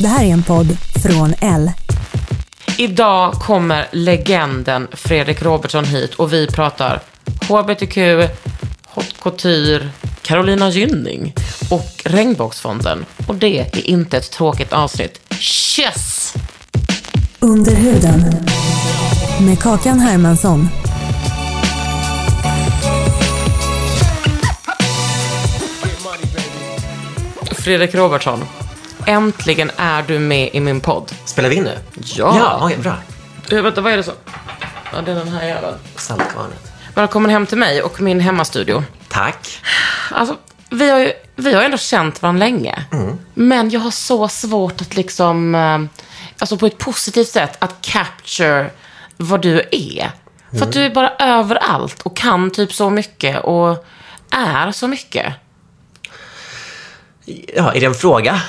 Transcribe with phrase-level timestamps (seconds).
[0.00, 1.70] Det här är en podd från L.
[2.78, 7.00] Idag kommer legenden Fredrik Robertsson hit och vi pratar
[7.48, 7.96] HBTQ,
[8.86, 9.88] haute couture,
[10.22, 11.34] Carolina Gynning
[11.70, 13.04] och Regnbågsfonden.
[13.26, 15.20] Och det är inte ett tråkigt avsnitt.
[15.78, 16.34] Yes!
[17.40, 18.46] Under huden.
[19.40, 20.68] Med Kakan Hermansson.
[27.52, 28.44] Fredrik Robertsson,
[29.06, 31.12] äntligen är du med i min podd.
[31.24, 31.78] Spelar vi in nu?
[31.94, 32.36] Ja.
[32.38, 32.94] Ja, okej, bra.
[33.52, 34.12] Eh, vänta, vad är det så?
[34.92, 35.74] Ja, det är den här jäveln.
[35.96, 36.72] Saltkvarnet.
[36.94, 38.84] Välkommen hem till mig och min hemmastudio.
[39.08, 39.62] Tack.
[40.10, 40.36] Alltså,
[40.70, 42.84] vi har ju vi har ändå känt varandra länge.
[43.34, 46.02] Men jag har så svårt att liksom, eh,
[46.38, 48.70] alltså på ett positivt sätt, att capture
[49.16, 50.10] vad du är.
[50.58, 53.86] För att du är bara överallt och kan typ så mycket och
[54.30, 55.34] är så mycket.
[57.56, 58.42] Ja, är det en fråga?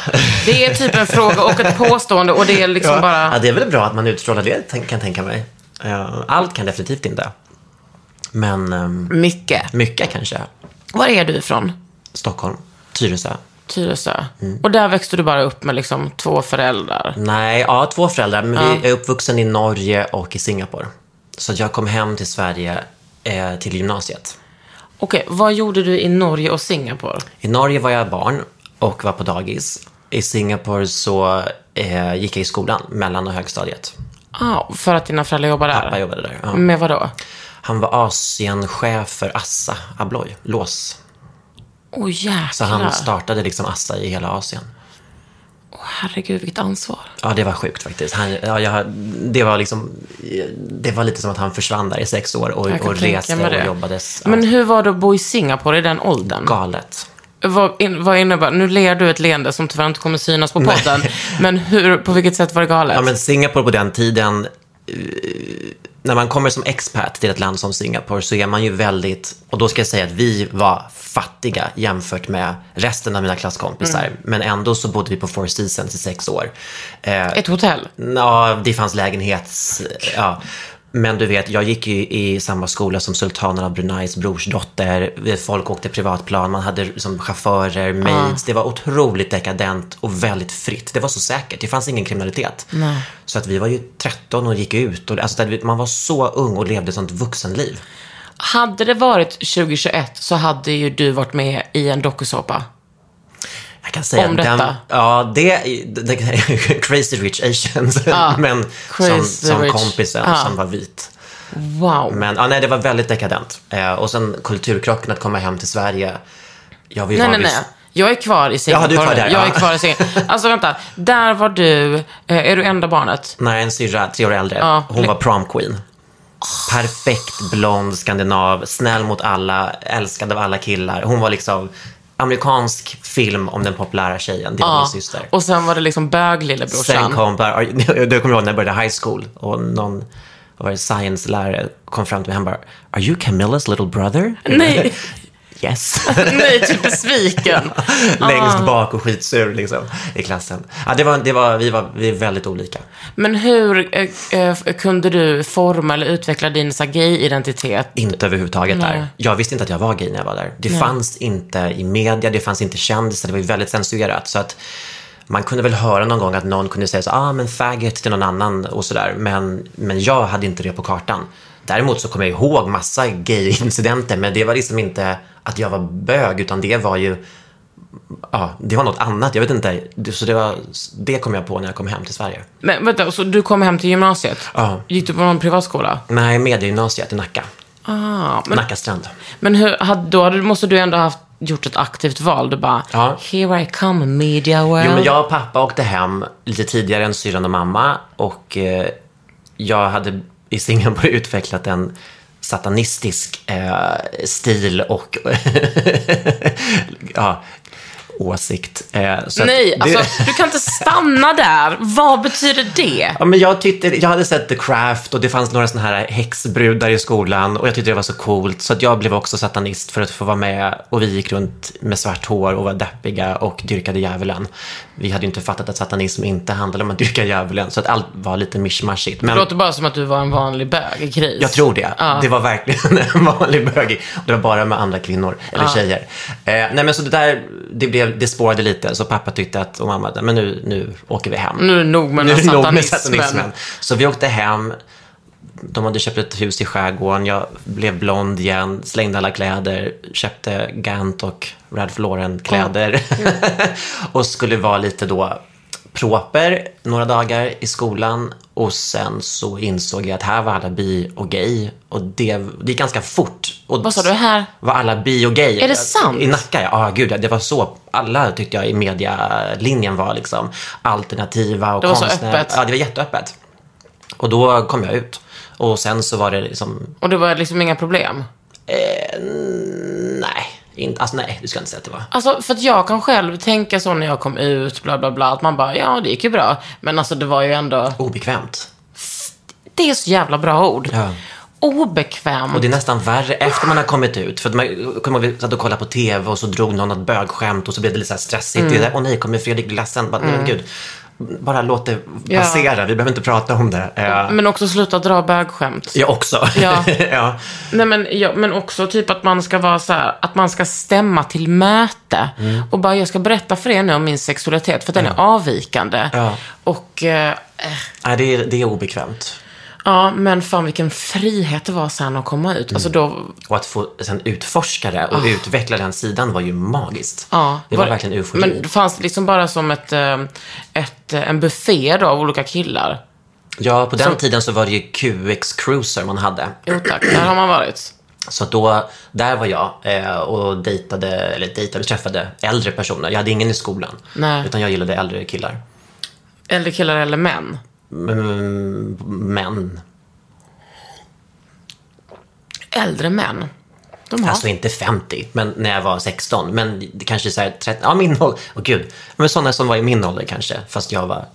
[0.45, 3.01] Det är typ en fråga och ett påstående och det är liksom ja.
[3.01, 3.33] bara...
[3.33, 5.45] ja, det är väl bra att man utstrålar det, kan jag tänka mig.
[5.83, 7.31] Ja, Allt kan definitivt inte.
[8.31, 9.73] Men ehm, Mycket.
[9.73, 10.41] mycket kanske.
[10.93, 11.71] Var är du ifrån?
[12.13, 12.57] Stockholm,
[12.93, 13.29] Tyresö.
[13.67, 14.23] Tyresö.
[14.63, 17.13] Och där växte du bara upp med liksom två föräldrar.
[17.17, 18.43] Nej, ja, två föräldrar.
[18.43, 20.87] Men vi är uppvuxen i Norge och i Singapore.
[21.37, 22.79] Så jag kom hem till Sverige
[23.23, 24.37] eh, till gymnasiet.
[24.97, 27.19] Okej, vad gjorde du i Norge och Singapore?
[27.39, 28.43] I Norge var jag barn
[28.81, 29.87] och var på dagis.
[30.09, 31.43] I Singapore så
[31.73, 33.97] eh, gick jag i skolan, mellan och högstadiet.
[34.31, 35.81] Ah, för att dina föräldrar jobbar där?
[35.81, 36.39] Pappa jobbade där.
[36.43, 36.53] Ja.
[36.53, 37.09] Med vad då?
[37.61, 40.97] Han var Asienchef för Assa Abloy, lås.
[41.91, 42.49] Åh oh, jäklar.
[42.51, 44.63] Så han startade liksom Assa i hela Asien.
[45.71, 46.99] Åh, herregud, vilket ansvar.
[47.21, 48.15] Ja, det var sjukt faktiskt.
[48.15, 48.85] Han, ja, jag,
[49.21, 49.89] det, var liksom,
[50.57, 53.51] det var lite som att han försvann där i sex år och, och reste och
[53.51, 53.65] det.
[53.65, 54.21] jobbades.
[54.25, 56.45] Men hur var det att bo i Singapore i den åldern?
[56.45, 57.07] galet.
[57.43, 60.59] Vad, in, vad innebär, nu ler du ett leende som tyvärr inte kommer synas på
[60.59, 61.01] podden.
[61.39, 62.95] Men hur, på vilket sätt var det galet?
[62.95, 64.47] Ja, men Singapore på den tiden,
[64.87, 64.95] eh,
[66.03, 69.35] när man kommer som expat till ett land som Singapore så är man ju väldigt,
[69.49, 73.99] och då ska jag säga att vi var fattiga jämfört med resten av mina klasskompisar.
[73.99, 74.13] Mm.
[74.23, 76.51] Men ändå så bodde vi på Four Seasons i sex år.
[77.01, 77.87] Eh, Ett hotell?
[77.95, 79.81] Ja, det fanns lägenhets...
[80.15, 80.41] Ja.
[80.91, 85.13] Men du vet, jag gick ju i samma skola som sultanen av Brunais brorsdotter.
[85.37, 88.43] Folk åkte privatplan, man hade som chaufförer, maids.
[88.43, 90.93] Det var otroligt dekadent och väldigt fritt.
[90.93, 92.67] Det var så säkert, det fanns ingen kriminalitet.
[93.25, 95.11] Så att vi var ju 13 och gick ut.
[95.11, 97.79] Och, alltså, man var så ung och levde ett sånt vuxenliv.
[98.37, 102.63] Hade det varit 2021 så hade ju du varit med i en dokusåpa.
[103.83, 104.75] Jag kan säga Om den, detta.
[104.87, 106.15] Ja, det, det
[106.81, 108.05] Crazy Rich Asians.
[108.37, 108.65] men
[108.97, 109.71] som, som Rich.
[109.71, 110.35] kompisen Ja.
[110.35, 111.11] som var vit.
[111.53, 112.15] Wow.
[112.15, 113.61] Men ja, nej, det var väldigt dekadent.
[113.69, 116.17] Eh, och sen kulturkrocken att komma hem till Sverige.
[116.89, 117.53] Jag ju nej, nej, nej.
[117.93, 118.93] Jag är kvar i Singapore.
[118.93, 119.53] Ja, du är kvar där, Jag är ja.
[119.53, 120.09] kvar i Singapore.
[120.27, 123.35] Alltså vänta, där var du, eh, är du enda barnet?
[123.39, 124.59] Nej, en syrra, tre år äldre.
[124.59, 124.83] Ja.
[124.89, 125.81] Hon var prom queen.
[126.71, 131.01] Perfekt blond skandinav, snäll mot alla, älskad av alla killar.
[131.01, 131.69] Hon var liksom
[132.21, 134.55] amerikansk film om den populära tjejen.
[134.55, 135.21] Det var min syster.
[135.29, 136.83] Och sen var det liksom bög-lillebrorsan.
[136.83, 137.35] Sen kom
[138.07, 140.03] du kommer ihåg när jag började high school och någon
[140.57, 142.35] var science-lärare kom fram till mig.
[142.35, 142.57] Han bara,
[142.91, 144.35] Are you Camillas little brother?
[144.45, 144.93] Nej.
[145.61, 146.07] Yes.
[146.15, 147.63] Nej, typ besviken.
[148.19, 148.65] Längst Ah.
[148.65, 149.83] bak och skitsur liksom,
[150.15, 150.63] i klassen.
[150.85, 152.79] Ja, det var, det var, vi, var, vi är väldigt olika.
[153.15, 154.09] Men hur eh,
[154.39, 157.87] eh, kunde du forma eller utveckla din gay-identitet?
[157.93, 158.97] Inte överhuvudtaget Nej.
[158.99, 159.07] där.
[159.17, 160.51] Jag visste inte att jag var gay när jag var där.
[160.57, 164.27] Det fanns inte i media, det fanns inte kändisar, det var ju väldigt censurerat.
[164.27, 164.55] Så att
[165.27, 168.11] man kunde väl höra någon gång att någon kunde säga så ah men faggot till
[168.11, 169.15] någon annan och sådär.
[169.17, 171.27] Men, men jag hade inte det på kartan.
[171.65, 175.79] Däremot så kommer jag ihåg massa gay-incidenter, men det var liksom inte att jag var
[175.79, 177.25] bög, utan det var ju
[178.31, 179.35] ja, det var något annat.
[179.35, 179.81] Jag vet inte.
[180.11, 180.55] Så det, var,
[180.97, 182.41] det kom jag på när jag kom hem till Sverige.
[182.59, 184.37] Men vänta, så du kom hem till gymnasiet?
[184.53, 184.81] Ja.
[184.87, 185.99] Gick du på någon privatskola?
[186.07, 187.43] Nej, mediegymnasiet i Nacka.
[187.83, 189.09] Ah, men, Nacka strand.
[189.39, 192.49] men hur, då måste du ändå ha haft, gjort ett aktivt val.
[192.49, 193.17] Du bara, Ja.
[193.31, 194.85] here I come, media world.
[194.89, 197.97] Jo, men jag och pappa åkte hem lite tidigare än syrran och mamma.
[198.15, 198.87] Och eh,
[199.57, 201.91] jag hade i Singapore utvecklat en
[202.41, 205.17] satanistisk eh, stil och
[207.15, 207.43] ja,
[208.19, 208.83] åsikt.
[208.91, 211.77] Eh, så Nej, det- alltså du kan inte stanna där.
[211.79, 213.11] Vad betyder det?
[213.19, 216.07] Ja, men jag, tyckte, jag hade sett The Craft och det fanns några såna här
[216.09, 219.37] häxbrudar i skolan och jag tyckte det var så coolt så att jag blev också
[219.37, 222.73] satanist för att få vara med och vi gick runt med svart hår och var
[222.73, 224.47] deppiga och dyrkade djävulen.
[224.95, 227.85] Vi hade ju inte fattat att satanism inte handlade om att dyrka djävulen så att
[227.87, 229.19] allt var lite mischmaschigt.
[229.19, 231.37] Det Men låter bara som att du var en vanlig bög i kris.
[231.41, 231.93] jag tror det.
[231.97, 232.19] Ja.
[232.21, 234.01] Det var verkligen en vanlig bögig.
[234.15, 235.97] Och det var bara med andra kvinnor, eller tjejer.
[236.45, 237.41] Eh, nej men så det där,
[237.73, 241.31] det, blev, det spårade lite så pappa tyckte att, och mamma, men nu, nu åker
[241.31, 241.55] vi hem.
[241.59, 242.99] Nu är det nog med den det här satanismen.
[242.99, 243.51] satanismen.
[243.79, 244.73] Så vi åkte hem.
[245.61, 247.25] De hade köpt ett hus i skärgården.
[247.25, 253.01] Jag blev blond igen, slängde alla kläder, köpte Gant och Ralph Lauren-kläder.
[254.11, 255.41] och skulle vara lite då
[255.93, 258.33] proper några dagar i skolan.
[258.53, 261.69] Och sen så insåg jag att här var alla bi och gay.
[261.89, 263.53] Och det, det gick ganska fort.
[263.67, 264.45] Och Vad sa du här?
[264.59, 265.59] Var alla bi och gay.
[265.59, 266.21] Är det sant?
[266.21, 266.69] I Nacka, ja.
[266.71, 267.21] Ah, gud.
[267.21, 267.77] Det var så.
[267.91, 270.49] Alla tyckte jag i medialinjen var liksom
[270.81, 272.53] alternativa och Det var så konstnär- öppet.
[272.55, 273.35] Ja, det var jätteöppet.
[274.17, 275.21] Och då kom jag ut.
[275.57, 278.23] Och sen så var det liksom, Och det var liksom inga problem?
[280.21, 282.03] nej, inte, alltså nej, du ska inte säga att det var.
[282.11, 285.25] Alltså, för att jag kan själv tänka så när jag kom ut, bla bla bla,
[285.31, 286.57] att man bara, ja det gick ju bra.
[286.81, 288.69] Men alltså det var ju ändå, Obekvämt.
[289.75, 290.89] det är så jävla bra ord.
[290.93, 291.09] Ja.
[291.59, 292.55] Obekvämt.
[292.55, 294.39] Och det är nästan värre efter man har kommit ut.
[294.39, 294.67] För att man
[295.03, 297.73] kommer ihåg, vi satt och kollade på TV och så drog någon något bögskämt och
[297.73, 298.69] så blev det lite så stressigt.
[298.69, 300.11] Det är där, Åh nej, kommer Fredrik ledsen?
[300.11, 300.63] Bara, nej, men gud.
[301.39, 301.97] Bara låt det
[302.27, 302.39] Ja.
[302.39, 303.89] passera, vi behöver inte prata om det.
[303.95, 305.95] Eh, Men också sluta dra bögskämt.
[305.95, 306.47] Jag också.
[306.61, 306.83] Ja.
[307.11, 307.35] ja.
[307.71, 310.65] Nej men, ja, men också typ att man ska vara så här, att man ska
[310.65, 312.29] stämma till möte.
[312.39, 312.63] Mm.
[312.71, 316.09] Och bara, jag ska berätta för er nu om min sexualitet, för den är avvikande.
[316.13, 316.33] Ja.
[316.63, 317.33] Och, eh,
[318.05, 319.40] Nej, det är, det är obekvämt.
[319.85, 322.73] Ja, men fan vilken frihet det var sen att komma ut.
[322.73, 327.27] Alltså då, Och att få sen utforska det och utveckla den sidan var ju magiskt.
[327.29, 327.59] Ja.
[327.69, 328.39] det var, verkligen eufori.
[328.41, 330.21] Men det fanns liksom bara som ett, eh,
[330.73, 333.05] ett, eh, en buffé då av olika killar.
[333.57, 336.47] Ja, på den Som- tiden så var det ju QX Cruiser man hade.
[336.65, 337.93] Jo tack, där har man varit.
[338.27, 343.09] Så då, där var jag eh, och dejtade, eller dejtade, träffade äldre personer.
[343.09, 343.95] Jag hade ingen i skolan.
[344.15, 344.45] Nej.
[344.45, 345.61] Utan jag gillade äldre killar.
[346.47, 347.57] Äldre killar eller män.
[347.91, 348.97] Mm,
[349.33, 349.79] män.
[352.71, 353.45] Äldre män.
[354.09, 354.29] De har.
[354.29, 356.51] Alltså inte 50, men när jag var 16.
[356.51, 358.39] Men kanske så här 30, ja min ålder.
[358.55, 358.93] Åh gud.
[359.15, 360.59] Men sådana som var i min ålder kanske.
[360.69, 361.25] Fast jag var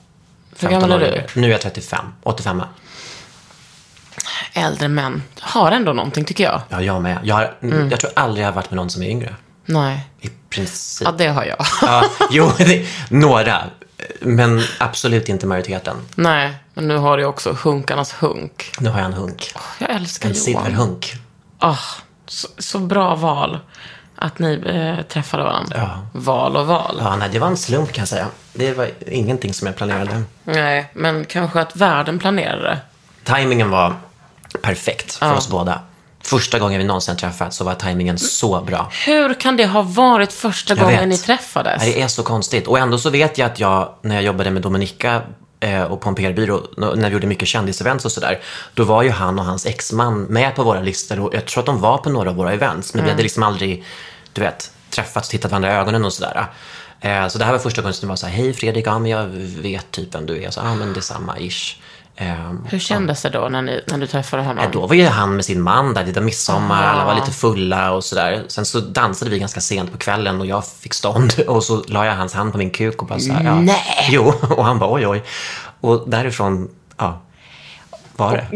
[0.60, 1.06] Hur 15 gammal är år du?
[1.16, 1.26] yngre.
[1.34, 2.62] Nu är jag 35, 85.
[4.52, 6.60] Äldre män har ändå någonting tycker jag.
[6.68, 7.18] Ja, jag med.
[7.24, 7.90] Jag, har, Mm.
[7.90, 9.34] jag tror aldrig jag har varit med någon som är yngre.
[9.66, 10.00] Nej.
[10.20, 11.08] I princip.
[11.08, 11.66] Ja, det har jag.
[11.82, 13.64] Ja, jo, det, några.
[14.20, 15.96] Men absolut inte majoriteten.
[16.14, 18.70] Nej, men nu har jag också hunkarnas hunk.
[18.80, 19.52] Nu har jag en hunk.
[19.78, 20.44] Jag älskar En Johan.
[20.44, 21.12] silverhunk.
[21.58, 21.76] Ah,
[22.26, 23.58] så, så bra val.
[24.18, 25.76] Att ni eh, träffade varandra.
[25.78, 26.06] Ja.
[26.20, 26.96] Val och val.
[27.00, 28.26] Ja, nej, det var en slump kan jag säga.
[28.52, 30.22] Det var ingenting som jag planerade.
[30.44, 32.78] Nej, men kanske att världen planerade.
[33.24, 33.94] Timingen var
[34.62, 35.34] perfekt för Ja.
[35.34, 35.80] oss båda.
[36.26, 38.90] Första gången vi någonsin träffats så var timingen så bra.
[39.06, 41.08] Hur kan det ha varit första Jag gången vet.
[41.08, 41.82] ni träffades?
[41.82, 42.66] Det är så konstigt.
[42.66, 45.22] Och ändå så vet jag att jag, när jag jobbade med Dominika
[45.60, 48.40] eh, och på en PR-byrå, när vi gjorde mycket kändisevents och sådär,
[48.74, 51.66] då var ju han och hans exman med på våra listor och jag tror att
[51.66, 53.84] de var på några av våra events, men vi hade liksom aldrig,
[54.32, 56.46] du vet, träffats och tittat varandra i ögonen och sådär.
[57.00, 58.98] Eh, Så det här var första gången som det var så här, hej Fredrik, ja
[58.98, 59.26] men jag
[59.62, 60.50] vet typ vem du är.
[60.50, 61.76] Så, ja men det är samma ish.
[62.18, 64.64] Eh, Hur kändes det då när, ni, när du träffade honom?
[64.64, 67.92] Ja, då var ju han med sin man där, var midsommar, alla var lite fulla
[67.92, 68.44] och sådär.
[68.48, 72.06] Sen så dansade vi ganska sent på kvällen och jag fick stånd och så la
[72.06, 73.54] jag hans hand på min kuk och bara så här, ja.
[73.54, 74.08] Nej.
[74.10, 75.22] Jo, och han bara oj oj.
[75.80, 77.20] Och därifrån, ja,
[78.16, 78.46] var det.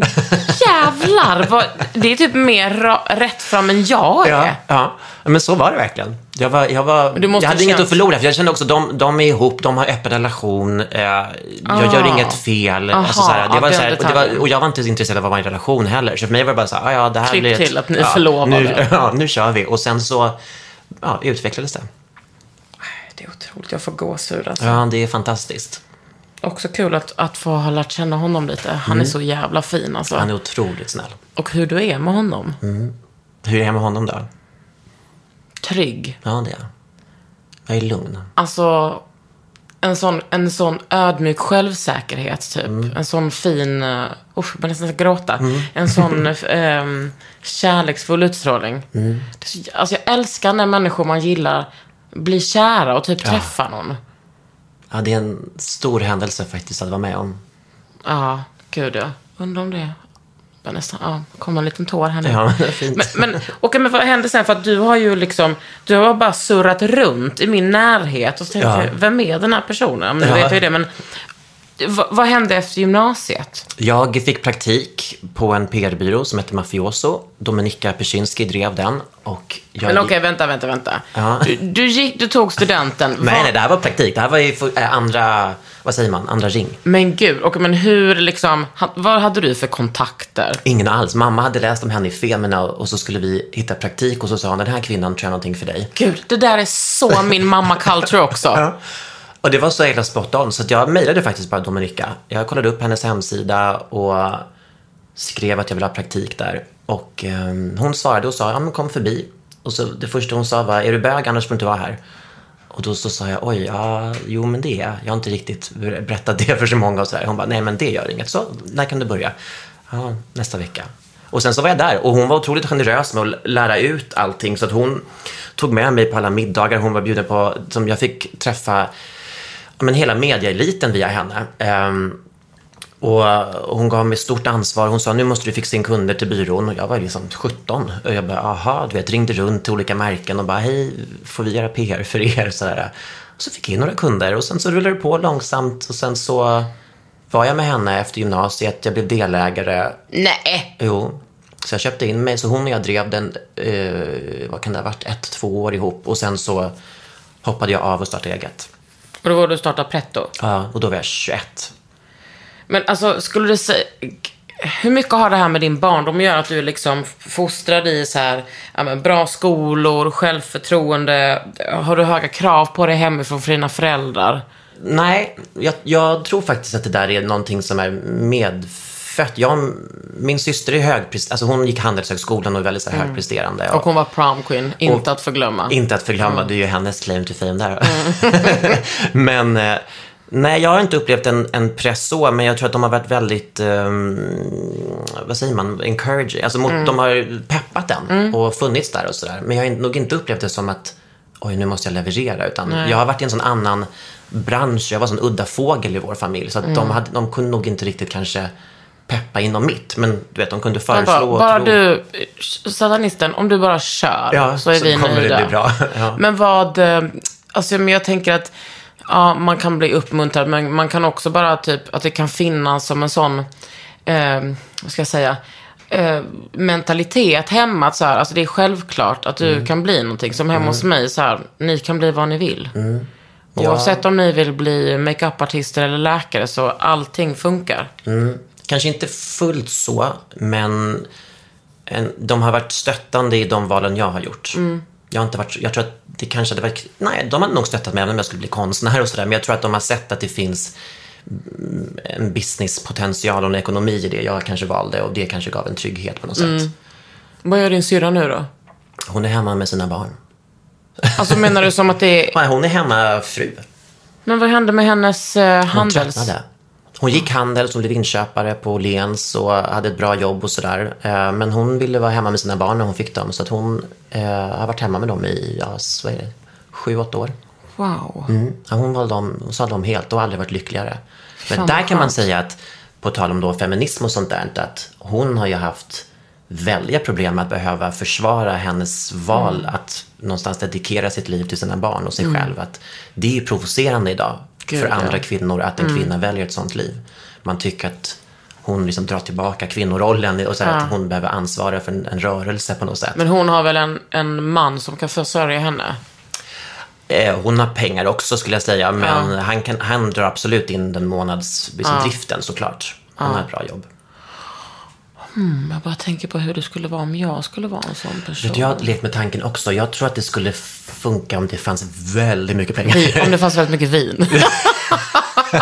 [0.66, 1.46] Jävlar!
[1.50, 2.70] Vad, det är typ mer
[3.16, 4.46] rätt fram än jag är.
[4.46, 6.16] Ja, ja, men så var det verkligen.
[6.40, 9.20] Jag, var, jag, var, jag hade inget att förlora, för jag kände också de, de
[9.20, 12.90] är ihop, de har öppen relation, eh, jag gör inget fel.
[12.90, 14.34] alltså, så det ja, var, så och, det detaljen.
[14.34, 16.32] var, och jag var inte intresserad av att vara i en relation heller, så för
[16.32, 17.88] mig var det bara så här, "Ah, ja, det här Klipp blir ett, till att
[17.88, 18.60] ni är ja, förlovade.
[18.60, 19.66] Nu, ja, nu kör vi.
[19.66, 20.30] Och sen så
[21.00, 21.82] ja, utvecklades det.
[23.14, 24.64] Det är otroligt, jag får gåshud alltså.
[24.64, 25.82] Ja, det är fantastiskt.
[26.40, 28.72] Också kul att, att få ha lärt känna honom lite.
[28.72, 30.16] Han är så jävla fin alltså.
[30.16, 31.14] Han är otroligt snäll.
[31.34, 32.54] Och hur du är med honom.
[33.46, 34.20] Hur är det med honom då?
[35.60, 36.18] Trygg.
[36.22, 36.66] Ja, det är
[37.66, 38.18] Jag är lugn.
[38.34, 39.02] Alltså,
[39.80, 42.64] en sån, en sån ödmjuk självsäkerhet, typ.
[42.64, 42.96] Mm.
[42.96, 43.82] En sån fin...
[43.82, 45.40] Uh, usch, jag börjar nästan gråta.
[45.74, 47.12] En sån um,
[47.42, 48.82] kärleksfull utstrålning.
[48.92, 49.20] Mm.
[49.74, 51.72] Alltså, jag älskar när människor man gillar
[52.10, 53.94] blir kära och typ träffar någon.
[54.90, 57.38] Ja, det är en stor händelse faktiskt att vara med om.
[58.04, 59.10] Ja, gud ja.
[59.36, 59.90] Undrar om det...
[60.62, 62.28] Jag nästan, ja, kom en liten tår här nu.
[62.28, 62.52] Ja.
[63.14, 64.44] Men, men, okej, men vad hände sen?
[64.44, 68.40] För att du har ju liksom, du har bara surrat runt i min närhet.
[68.40, 68.84] Och så tänkte Ja.
[68.84, 70.16] jag, vem är den här personen?
[70.18, 70.34] Men nu Ja.
[70.34, 70.86] vet jag ju det, men
[71.88, 73.74] vad, vad hände efter gymnasiet?
[73.76, 77.20] Jag fick praktik på en PR-byrå som hette Mafioso.
[77.38, 79.00] Dominika Persinski drev den.
[79.22, 81.02] Och jag Men okej, vänta, vänta, vänta.
[81.14, 81.40] Ja.
[81.44, 83.10] Du, du, gick, du tog studenten.
[83.10, 84.14] Nej, Vad- nej, det här var praktik.
[84.14, 86.78] Det här var ju eh, andra, vad säger man, andra ring.
[86.82, 90.56] Men gud, okej, men hur liksom, vad hade du för kontakter?
[90.62, 91.14] Ingen alls.
[91.14, 94.38] Mamma hade läst om henne i Femina och så skulle vi hitta praktik och så
[94.38, 95.90] sa hon, den här kvinnan tror jag någonting för dig.
[95.94, 98.72] Gud, det där är så min mamma-culture också.
[99.40, 102.08] Och det var så hela spot on, så att jag mejlade faktiskt bara Dominika.
[102.28, 104.34] Jag kollade upp hennes hemsida och
[105.14, 106.64] skrev att jag ville ha praktik där.
[106.86, 109.28] Och eh, hon svarade och sa, ja men kom förbi.
[109.62, 111.76] Och så det första hon sa var, är du bög annars får du inte vara
[111.76, 111.98] här.
[112.68, 114.94] Och då så sa jag, oj, ja, jo men det är jag.
[115.04, 117.26] Jag har inte riktigt berättat det för så många och sådär.
[117.26, 118.28] Hon bara, nej men det gör inget.
[118.28, 119.32] Så, när kan du börja?
[119.90, 120.84] Ja, nästa vecka.
[121.30, 124.14] Och sen så var jag där och hon var otroligt generös med att lära ut
[124.14, 124.56] allting.
[124.56, 125.00] Så att hon
[125.54, 127.54] tog med mig på alla middagar hon var bjuden på.
[127.68, 128.86] Som jag fick träffa
[129.82, 131.46] men hela mediaeliten via henne.
[131.58, 132.20] Ehm,
[133.00, 133.24] och
[133.76, 134.88] hon gav mig stort ansvar.
[134.88, 136.68] Hon sa, nu måste du fixa in kunder till byrån.
[136.68, 137.92] Och jag var liksom 17.
[138.04, 140.92] Och jag bara, aha, du vet, ringde runt till olika märken och bara, hej,
[141.24, 142.50] får vi göra PR för er?
[142.50, 142.92] Sådär.
[143.36, 145.86] Och så fick jag in några kunder och sen så rullade det på långsamt.
[145.88, 146.64] Och sen så
[147.30, 148.84] var jag med henne efter gymnasiet.
[148.84, 149.92] Jag blev delägare.
[150.08, 150.76] Nej.
[150.80, 151.20] Jo.
[151.64, 152.38] Så jag köpte in mig.
[152.38, 155.74] Så hon och jag drev den, eh, vad kan det ha varit, ett, två år
[155.74, 156.02] ihop.
[156.04, 156.70] Och sen så
[157.42, 158.68] hoppade jag av och startade eget.
[159.22, 160.26] Och då var du starta Pretto.
[160.42, 161.72] Ja, och då var jag 21.
[162.66, 163.84] Men alltså, skulle du säga...
[164.82, 166.38] Hur mycket har det här med din barndom att göra?
[166.38, 168.44] Att du är liksom fostrad i så här,
[168.76, 171.42] ja, men bra skolor, självförtroende.
[171.72, 174.40] Har du höga krav på dig hemifrån för dina föräldrar?
[174.82, 178.89] Nej, jag, jag tror faktiskt att det där är någonting som är medfött.
[179.34, 179.72] Jag,
[180.16, 183.70] min syster är högpresterande, alltså hon gick Handelshögskolan och är väldigt så här högpresterande.
[183.70, 185.68] Och hon var prom queen, inte att förglömma.
[185.70, 187.82] Inte att förglömma, det är ju hennes claim to fame där.
[189.12, 189.78] men eh,
[190.28, 192.90] nej, jag har inte upplevt en, en press så, men jag tror att de har
[192.90, 194.18] varit väldigt, ehm,
[195.26, 196.42] vad säger man, encouraging.
[196.42, 199.40] Alltså mot, de har peppat den och funnits där och sådär.
[199.44, 200.94] Men jag har nog inte upplevt det som att,
[201.40, 203.86] oj nu måste jag leverera, utan jag har varit i en sån annan
[204.28, 204.92] bransch.
[204.92, 207.50] Jag var en sån udda fågel i vår familj, så att de, hade, de kunde
[207.50, 208.48] nog inte riktigt kanske
[209.10, 212.04] peppa inom mitt, men du vet, de kunde föreslå bara, bara du,
[212.70, 215.36] satanisten, om du bara kör Ja, så är så vi kommer det nöjda.
[215.36, 215.70] bli bra.
[215.98, 216.16] Ja.
[216.18, 217.02] Men vad, eh,
[217.52, 218.52] alltså men jag tänker att
[219.08, 222.86] ja, man kan bli uppmuntrad, men man kan också bara typ, att det kan finnas
[222.86, 223.38] som en sån,
[224.04, 224.40] eh,
[224.82, 225.36] vad ska jag säga,
[225.88, 226.20] eh,
[226.52, 227.86] mentalitet hemma.
[227.86, 229.60] Att så här, alltså det är självklart att Mm.
[229.60, 230.34] du kan bli någonting.
[230.34, 232.68] Som hemma hos mig, så här, ni kan bli vad ni vill.
[232.74, 233.06] Mm.
[233.54, 233.70] Ja.
[233.70, 237.88] Oavsett om ni vill bli makeupartister eller läkare, så allting funkar.
[238.70, 241.06] Kanske inte fullt så, men
[241.84, 244.54] en, de har varit stöttande i de valen jag har gjort.
[245.10, 246.86] Jag, har inte varit, jag tror att det kanske hade varit...
[246.98, 249.24] Nej, de hade nog stöttat mig även om jag skulle bli konstnär och sådär.
[249.24, 250.76] Men jag tror att de har sett att det finns
[251.58, 255.66] mm, en businesspotential och en ekonomi i det jag kanske valde och det kanske gav
[255.66, 256.70] en trygghet på något sätt.
[257.42, 258.44] Vad gör din syrra nu då?
[259.08, 260.10] Hon är hemma med sina barn.
[261.18, 262.30] Alltså menar du som att det är...
[262.38, 263.56] Nej, Hon är hemmafru.
[264.24, 265.94] Men vad hände med hennes eh, Hon handels...
[266.14, 266.42] tröttnade.
[267.00, 270.94] Hon gick handel, hon blev inköpare på Åhléns och hade ett bra jobb och sådär.
[271.02, 273.32] Eh, Men hon ville vara hemma med sina barn när hon fick dem.
[273.32, 276.28] Så att hon eh, har varit hemma med dem i, ja, vad är det,
[276.70, 277.32] sju, åtta år.
[277.76, 278.24] Wow.
[278.28, 278.52] Mm.
[278.70, 280.98] Hon valde dem, hon sa dem helt och aldrig varit lyckligare.
[281.48, 282.56] Men Fan, där kan man säga att,
[283.00, 286.06] på tal om då feminism och sånt där, att hon har ju haft
[286.48, 289.74] väldiga problem med att behöva försvara hennes val Mm.
[289.74, 292.60] att någonstans dedikera sitt liv till sina barn och sig själv.
[292.60, 292.80] Att
[293.14, 294.38] det är ju provocerande idag
[294.70, 294.94] Gud, för ja.
[294.94, 295.06] Mm.
[295.06, 296.94] andra kvinnor att en kvinna väljer ett sånt liv.
[297.42, 298.16] Man tycker att
[298.62, 300.68] hon liksom drar tillbaka kvinnorollen och så Ja.
[300.70, 303.12] att hon behöver ansvara för en, en rörelse på något sätt.
[303.16, 305.96] Men hon har väl en, en man som kan försörja henne?
[307.08, 309.40] Eh, Hon har pengar också skulle jag säga, men Ja.
[309.40, 312.40] han, kan, han drar absolut in den månads liksom, Ja.
[312.40, 312.96] såklart.
[313.14, 313.86] Han har ett bra jobb.
[315.36, 318.20] Mm, Jag bara tänker på hur det skulle vara om jag skulle vara en sån
[318.26, 318.50] person.
[318.54, 319.72] Jag har lekt med tanken också.
[319.72, 321.84] Jag tror att det skulle funka om det fanns
[322.14, 323.22] väldigt mycket pengar.
[323.24, 324.26] Om det fanns väldigt mycket vin.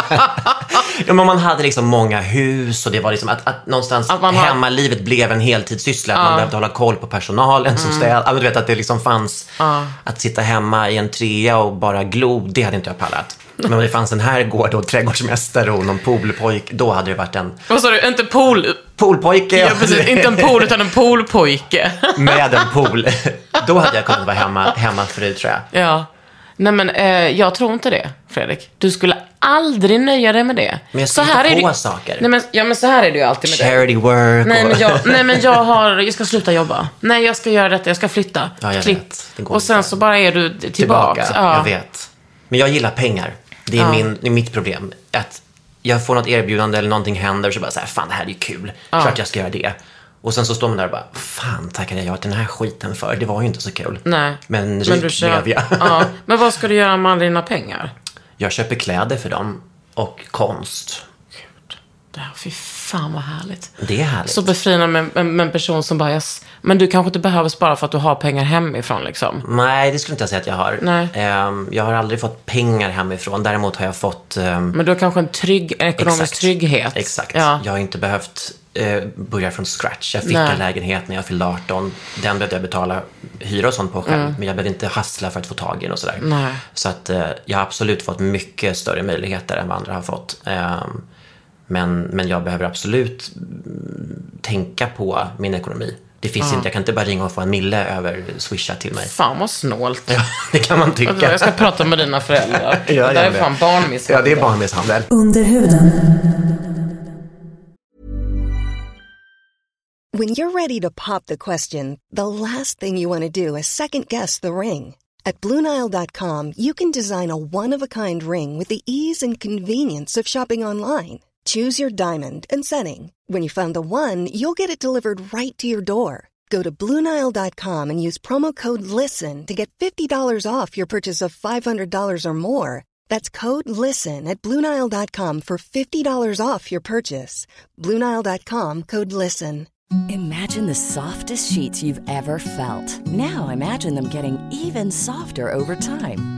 [1.07, 4.23] Ja, men man hade liksom många hus och det var liksom att, att någonstans Att
[4.23, 6.15] man har- hemmalivet blev en heltidssyssla.
[6.15, 8.23] Att man behövde hålla koll på personalen som städ.
[8.27, 9.49] Ja, du vet att det liksom fanns
[10.05, 13.37] att sitta hemma i en trea och bara glo, det hade inte jag pallat.
[13.57, 17.37] Men om det fanns en herrgård och trädgårdsmästare och någon poolpojk, då hade det varit
[17.37, 18.01] en Vad sa du?
[18.09, 18.67] Inte pool...
[18.97, 19.59] poolpojke.
[19.59, 20.09] Ja, precis.
[20.09, 21.91] Inte en pool, utan en poolpojke.
[22.19, 23.09] med en pool.
[23.67, 25.83] Då hade jag kunnat vara hemma, hemmafru tror jag.
[25.83, 26.05] Ja.
[26.57, 28.71] Nej, men eh, jag tror inte det, Fredrik.
[28.79, 30.79] Du skulle aldrig nöja dig med det.
[30.93, 31.75] Men jag Så här är på det...
[31.75, 32.17] saker.
[32.21, 33.59] Nej, men, ja, men så här är det ju alltid med.
[33.59, 36.89] Charity work Nej men, jag, nej, men jag har, jag ska sluta jobba.
[37.01, 38.51] Nej, jag ska göra detta, jag ska flytta.
[38.61, 39.13] Ja, jag Klipp.
[39.37, 39.89] Det Och sen inte.
[39.89, 40.73] så bara är du tillbaka.
[40.73, 41.27] tillbaka.
[41.35, 41.57] Ja.
[41.57, 42.11] Jag vet.
[42.49, 43.35] Men jag gillar pengar.
[43.65, 44.93] Det är, min, det är mitt problem.
[45.13, 45.43] Att
[45.83, 48.29] jag får något erbjudande eller någonting händer så bara så här, fan det här är
[48.29, 48.73] ju kul.
[48.91, 49.73] Klart jag ska göra det.
[50.21, 52.47] Och sen så står man där och bara, fan tackade jag ja till den här
[52.47, 53.17] skiten för?
[53.17, 53.99] Det var ju inte så kul.
[54.05, 54.35] Nej.
[54.47, 55.63] Men rik Men du blev jag.
[55.81, 56.05] ja.
[56.27, 57.91] Men vad ska du göra med alla dina pengar?
[58.41, 59.63] Jag köper kläder för dem
[59.95, 61.07] och konst.
[62.19, 63.71] Det här, fy fan vad härligt.
[63.81, 64.33] Det är härligt.
[64.33, 66.45] Så befriande med, med, med en person som bara, yes.
[66.61, 69.43] men du kanske inte behöver spara för att du har pengar hemifrån liksom.
[69.49, 70.79] Nej, det skulle inte jag säga att jag har.
[70.83, 71.09] Nej.
[71.15, 73.43] Ehm, jag har aldrig fått pengar hemifrån.
[73.43, 76.41] Däremot har jag fått ehm, Men du har kanske en trygg, en ekonomisk Exakt.
[76.41, 76.97] trygghet.
[76.97, 77.35] Exakt.
[77.35, 77.61] Ja.
[77.65, 80.15] Jag har inte behövt eh, börja från scratch.
[80.15, 80.53] Jag fick Nej.
[80.53, 81.93] en lägenhet när jag fyllde 18.
[82.23, 83.03] Den behövde jag betala
[83.39, 84.35] hyra och sånt på själv.
[84.39, 86.17] Men jag behövde inte hassla för att få tag i den och sådär.
[86.17, 86.31] Mm.
[86.31, 86.55] Nej.
[86.75, 90.37] Så att eh, jag har absolut fått mycket större möjligheter än vad andra har fått.
[90.45, 91.03] Ehm,
[91.69, 95.97] men, men jag behöver absolut mm, tänka på min ekonomi.
[96.21, 98.95] Det finns inte, jag kan inte bara ringa och få en mille över swisha till
[98.95, 99.09] mig.
[99.09, 100.03] Fan vad snålt.
[100.07, 100.21] Ja,
[100.53, 101.31] det kan man tycka.
[101.31, 102.85] Jag ska prata med dina föräldrar.
[102.89, 104.17] Ja, det där är fan barnmisshandel.
[104.17, 105.03] Ja, det är barnmisshandel.
[105.11, 105.91] Under huden.
[110.19, 113.67] When you're ready to pop the question, the last thing you want to do is
[113.67, 114.95] second guess the ring.
[115.25, 119.39] At Bluenile.com, you can design a one of a kind ring with the ease and
[119.39, 121.21] convenience of shopping online.
[121.49, 123.13] Choose your diamond and setting.
[123.27, 126.29] When you find the one, you'll get it delivered right to your door.
[126.51, 131.35] Go to Bluenile.com and use promo code LISTEN to get $50 off your purchase of
[131.35, 132.85] $500 or more.
[133.09, 137.47] That's code LISTEN at Bluenile.com for $50 off your purchase.
[137.79, 139.69] Bluenile.com code LISTEN.
[140.11, 143.07] Imagine the softest sheets you've ever felt.
[143.07, 146.38] Now imagine them getting even softer over time.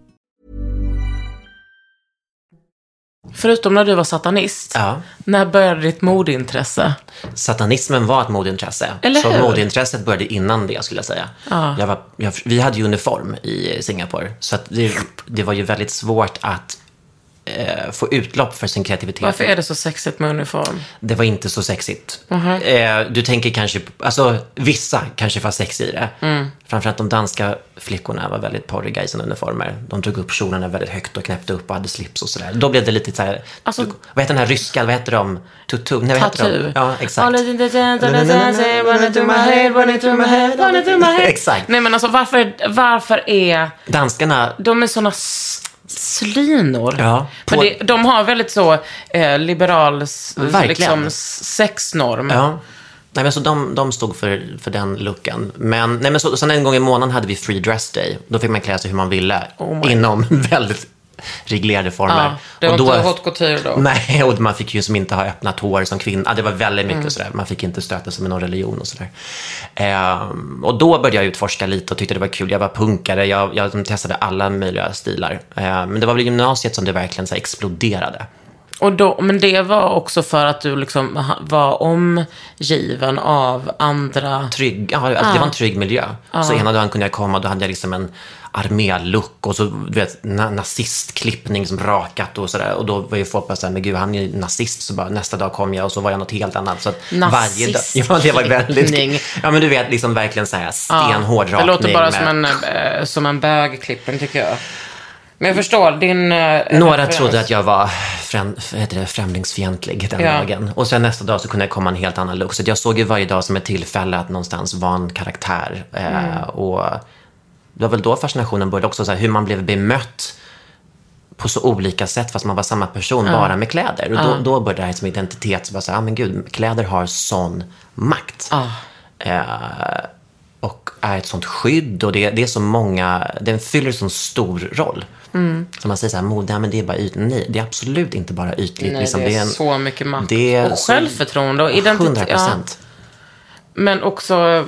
[3.35, 4.71] Förutom när du var satanist.
[4.75, 5.01] Ja.
[5.17, 6.93] När började ditt modeintresse?
[7.33, 8.89] Satanismen var ett modeintresse.
[9.01, 9.41] Eller så hur?
[9.41, 11.29] modeintresset började innan det, skulle jag säga.
[11.79, 14.93] Jag var, jag, vi hade ju uniform i Singapore, så det,
[15.25, 16.77] det var ju väldigt svårt att
[17.45, 19.21] eh, få utlopp för sin kreativitet.
[19.21, 20.81] Varför är det så sexigt med uniform?
[20.99, 22.19] Det var inte så sexigt.
[22.63, 26.09] Eh, du tänker kanske, alltså vissa kanske var sex i det.
[26.19, 26.47] Mm.
[26.67, 29.83] Framförallt de danska flickorna var väldigt porriga i sina uniformer.
[29.87, 32.51] De drog upp kjolarna väldigt högt och knäppte upp och hade slips och sådär.
[32.53, 35.39] Då blev det lite så här, Alltså- vad heter den här ryska, vad heter de?
[35.71, 35.99] Tutu?
[35.99, 36.71] Nej, vad heter de?
[36.75, 37.25] Ja, exakt.
[38.21, 38.37] Exakt.
[41.27, 41.67] Exakt.
[41.67, 43.69] Nej men alltså varför, varför är...
[43.87, 45.11] Danskarna, De är såna
[46.01, 46.95] s- slynor.
[46.99, 48.77] Ja, Men på- det, de har väldigt så
[49.09, 49.99] eh, liberal
[50.67, 52.29] liksom, sexnorm.
[52.29, 52.59] ja.
[53.13, 55.51] Nej, men så de, de stod för, för den looken.
[55.55, 58.17] Men, nej, men så, sen en gång i månaden hade vi free dress day.
[58.27, 59.47] Då fick man klä sig hur man ville.
[59.57, 60.87] Oh inom väldigt
[61.45, 62.23] reglerade former.
[62.25, 63.75] Ja, det var Och då- inte haute couture då.
[63.77, 66.23] Nej, och man fick ju som inte ha öppnat hår som kvinna.
[66.25, 67.29] Ja, Det var väldigt mycket sådär.
[67.33, 69.09] Man fick inte stöta sig med någon religion och sådär.
[69.75, 72.51] Ehm, och då började jag utforska lite och tyckte det var kul.
[72.51, 75.41] Jag var punkare, jag, jag testade alla möjliga stilar.
[75.55, 78.25] Ehm, men det var väl gymnasiet som det verkligen så exploderade.
[78.79, 84.49] Och då, men det var också för att du liksom var omgiven av andra...
[84.49, 86.03] Trygg, ja, alltså det var en trygg miljö.
[86.43, 88.11] Så ena dagen kunde jag komma och då hade jag liksom en
[88.51, 92.73] armélook och så du vet, na nazistklippning som rakat och sådär.
[92.73, 94.81] Och då var ju folk bara såhär, men gud han är ju nazist.
[94.81, 96.81] Så bara, nästa dag kom jag och så var jag något helt annat.
[96.81, 99.19] Så att varje dag, ja, det var väldigt, Nazistklippning.
[99.43, 101.67] ja men du vet liksom verkligen såhär stenhård Det rakning.
[101.67, 104.57] låter bara med- som en, eh, som en bögklippning tycker jag.
[105.37, 106.31] Men jag förstår din...
[106.31, 107.17] eh, Några referens.
[107.17, 107.87] trodde att jag var
[108.23, 110.31] främ, heter det, främlingsfientlig den Ja.
[110.33, 110.71] dagen.
[110.75, 112.53] Och sen nästa dag så kunde jag komma en helt annan look.
[112.53, 115.83] Så jag såg ju varje dag som ett tillfälle att någonstans vara en karaktär.
[115.93, 116.43] Eh, Mm.
[116.43, 116.85] och
[117.73, 120.37] det var väl då fascinationen började också, så här, hur man blev bemött
[121.37, 124.11] på så olika sätt fast man var samma person bara med kläder.
[124.11, 126.83] Och då, då började det här som identitet, så bara så, ah, men gud, kläder
[126.83, 128.51] har sån makt.
[129.19, 129.41] Eh,
[130.59, 134.59] och är ett sånt skydd och det, det är så många, den fyller så stor
[134.73, 135.05] roll.
[135.33, 135.65] Mm.
[135.79, 137.27] Som man säger så här, mode, ja, men det är bara ytligt.
[137.29, 138.91] Nej, det är absolut inte bara ytligt.
[138.91, 140.29] Nej, liksom, det är en- så mycket makt.
[140.29, 142.07] det är och så- självförtroende och identitet.
[142.07, 142.35] 100 Ja.
[142.35, 142.79] procent.
[143.73, 144.65] Men också,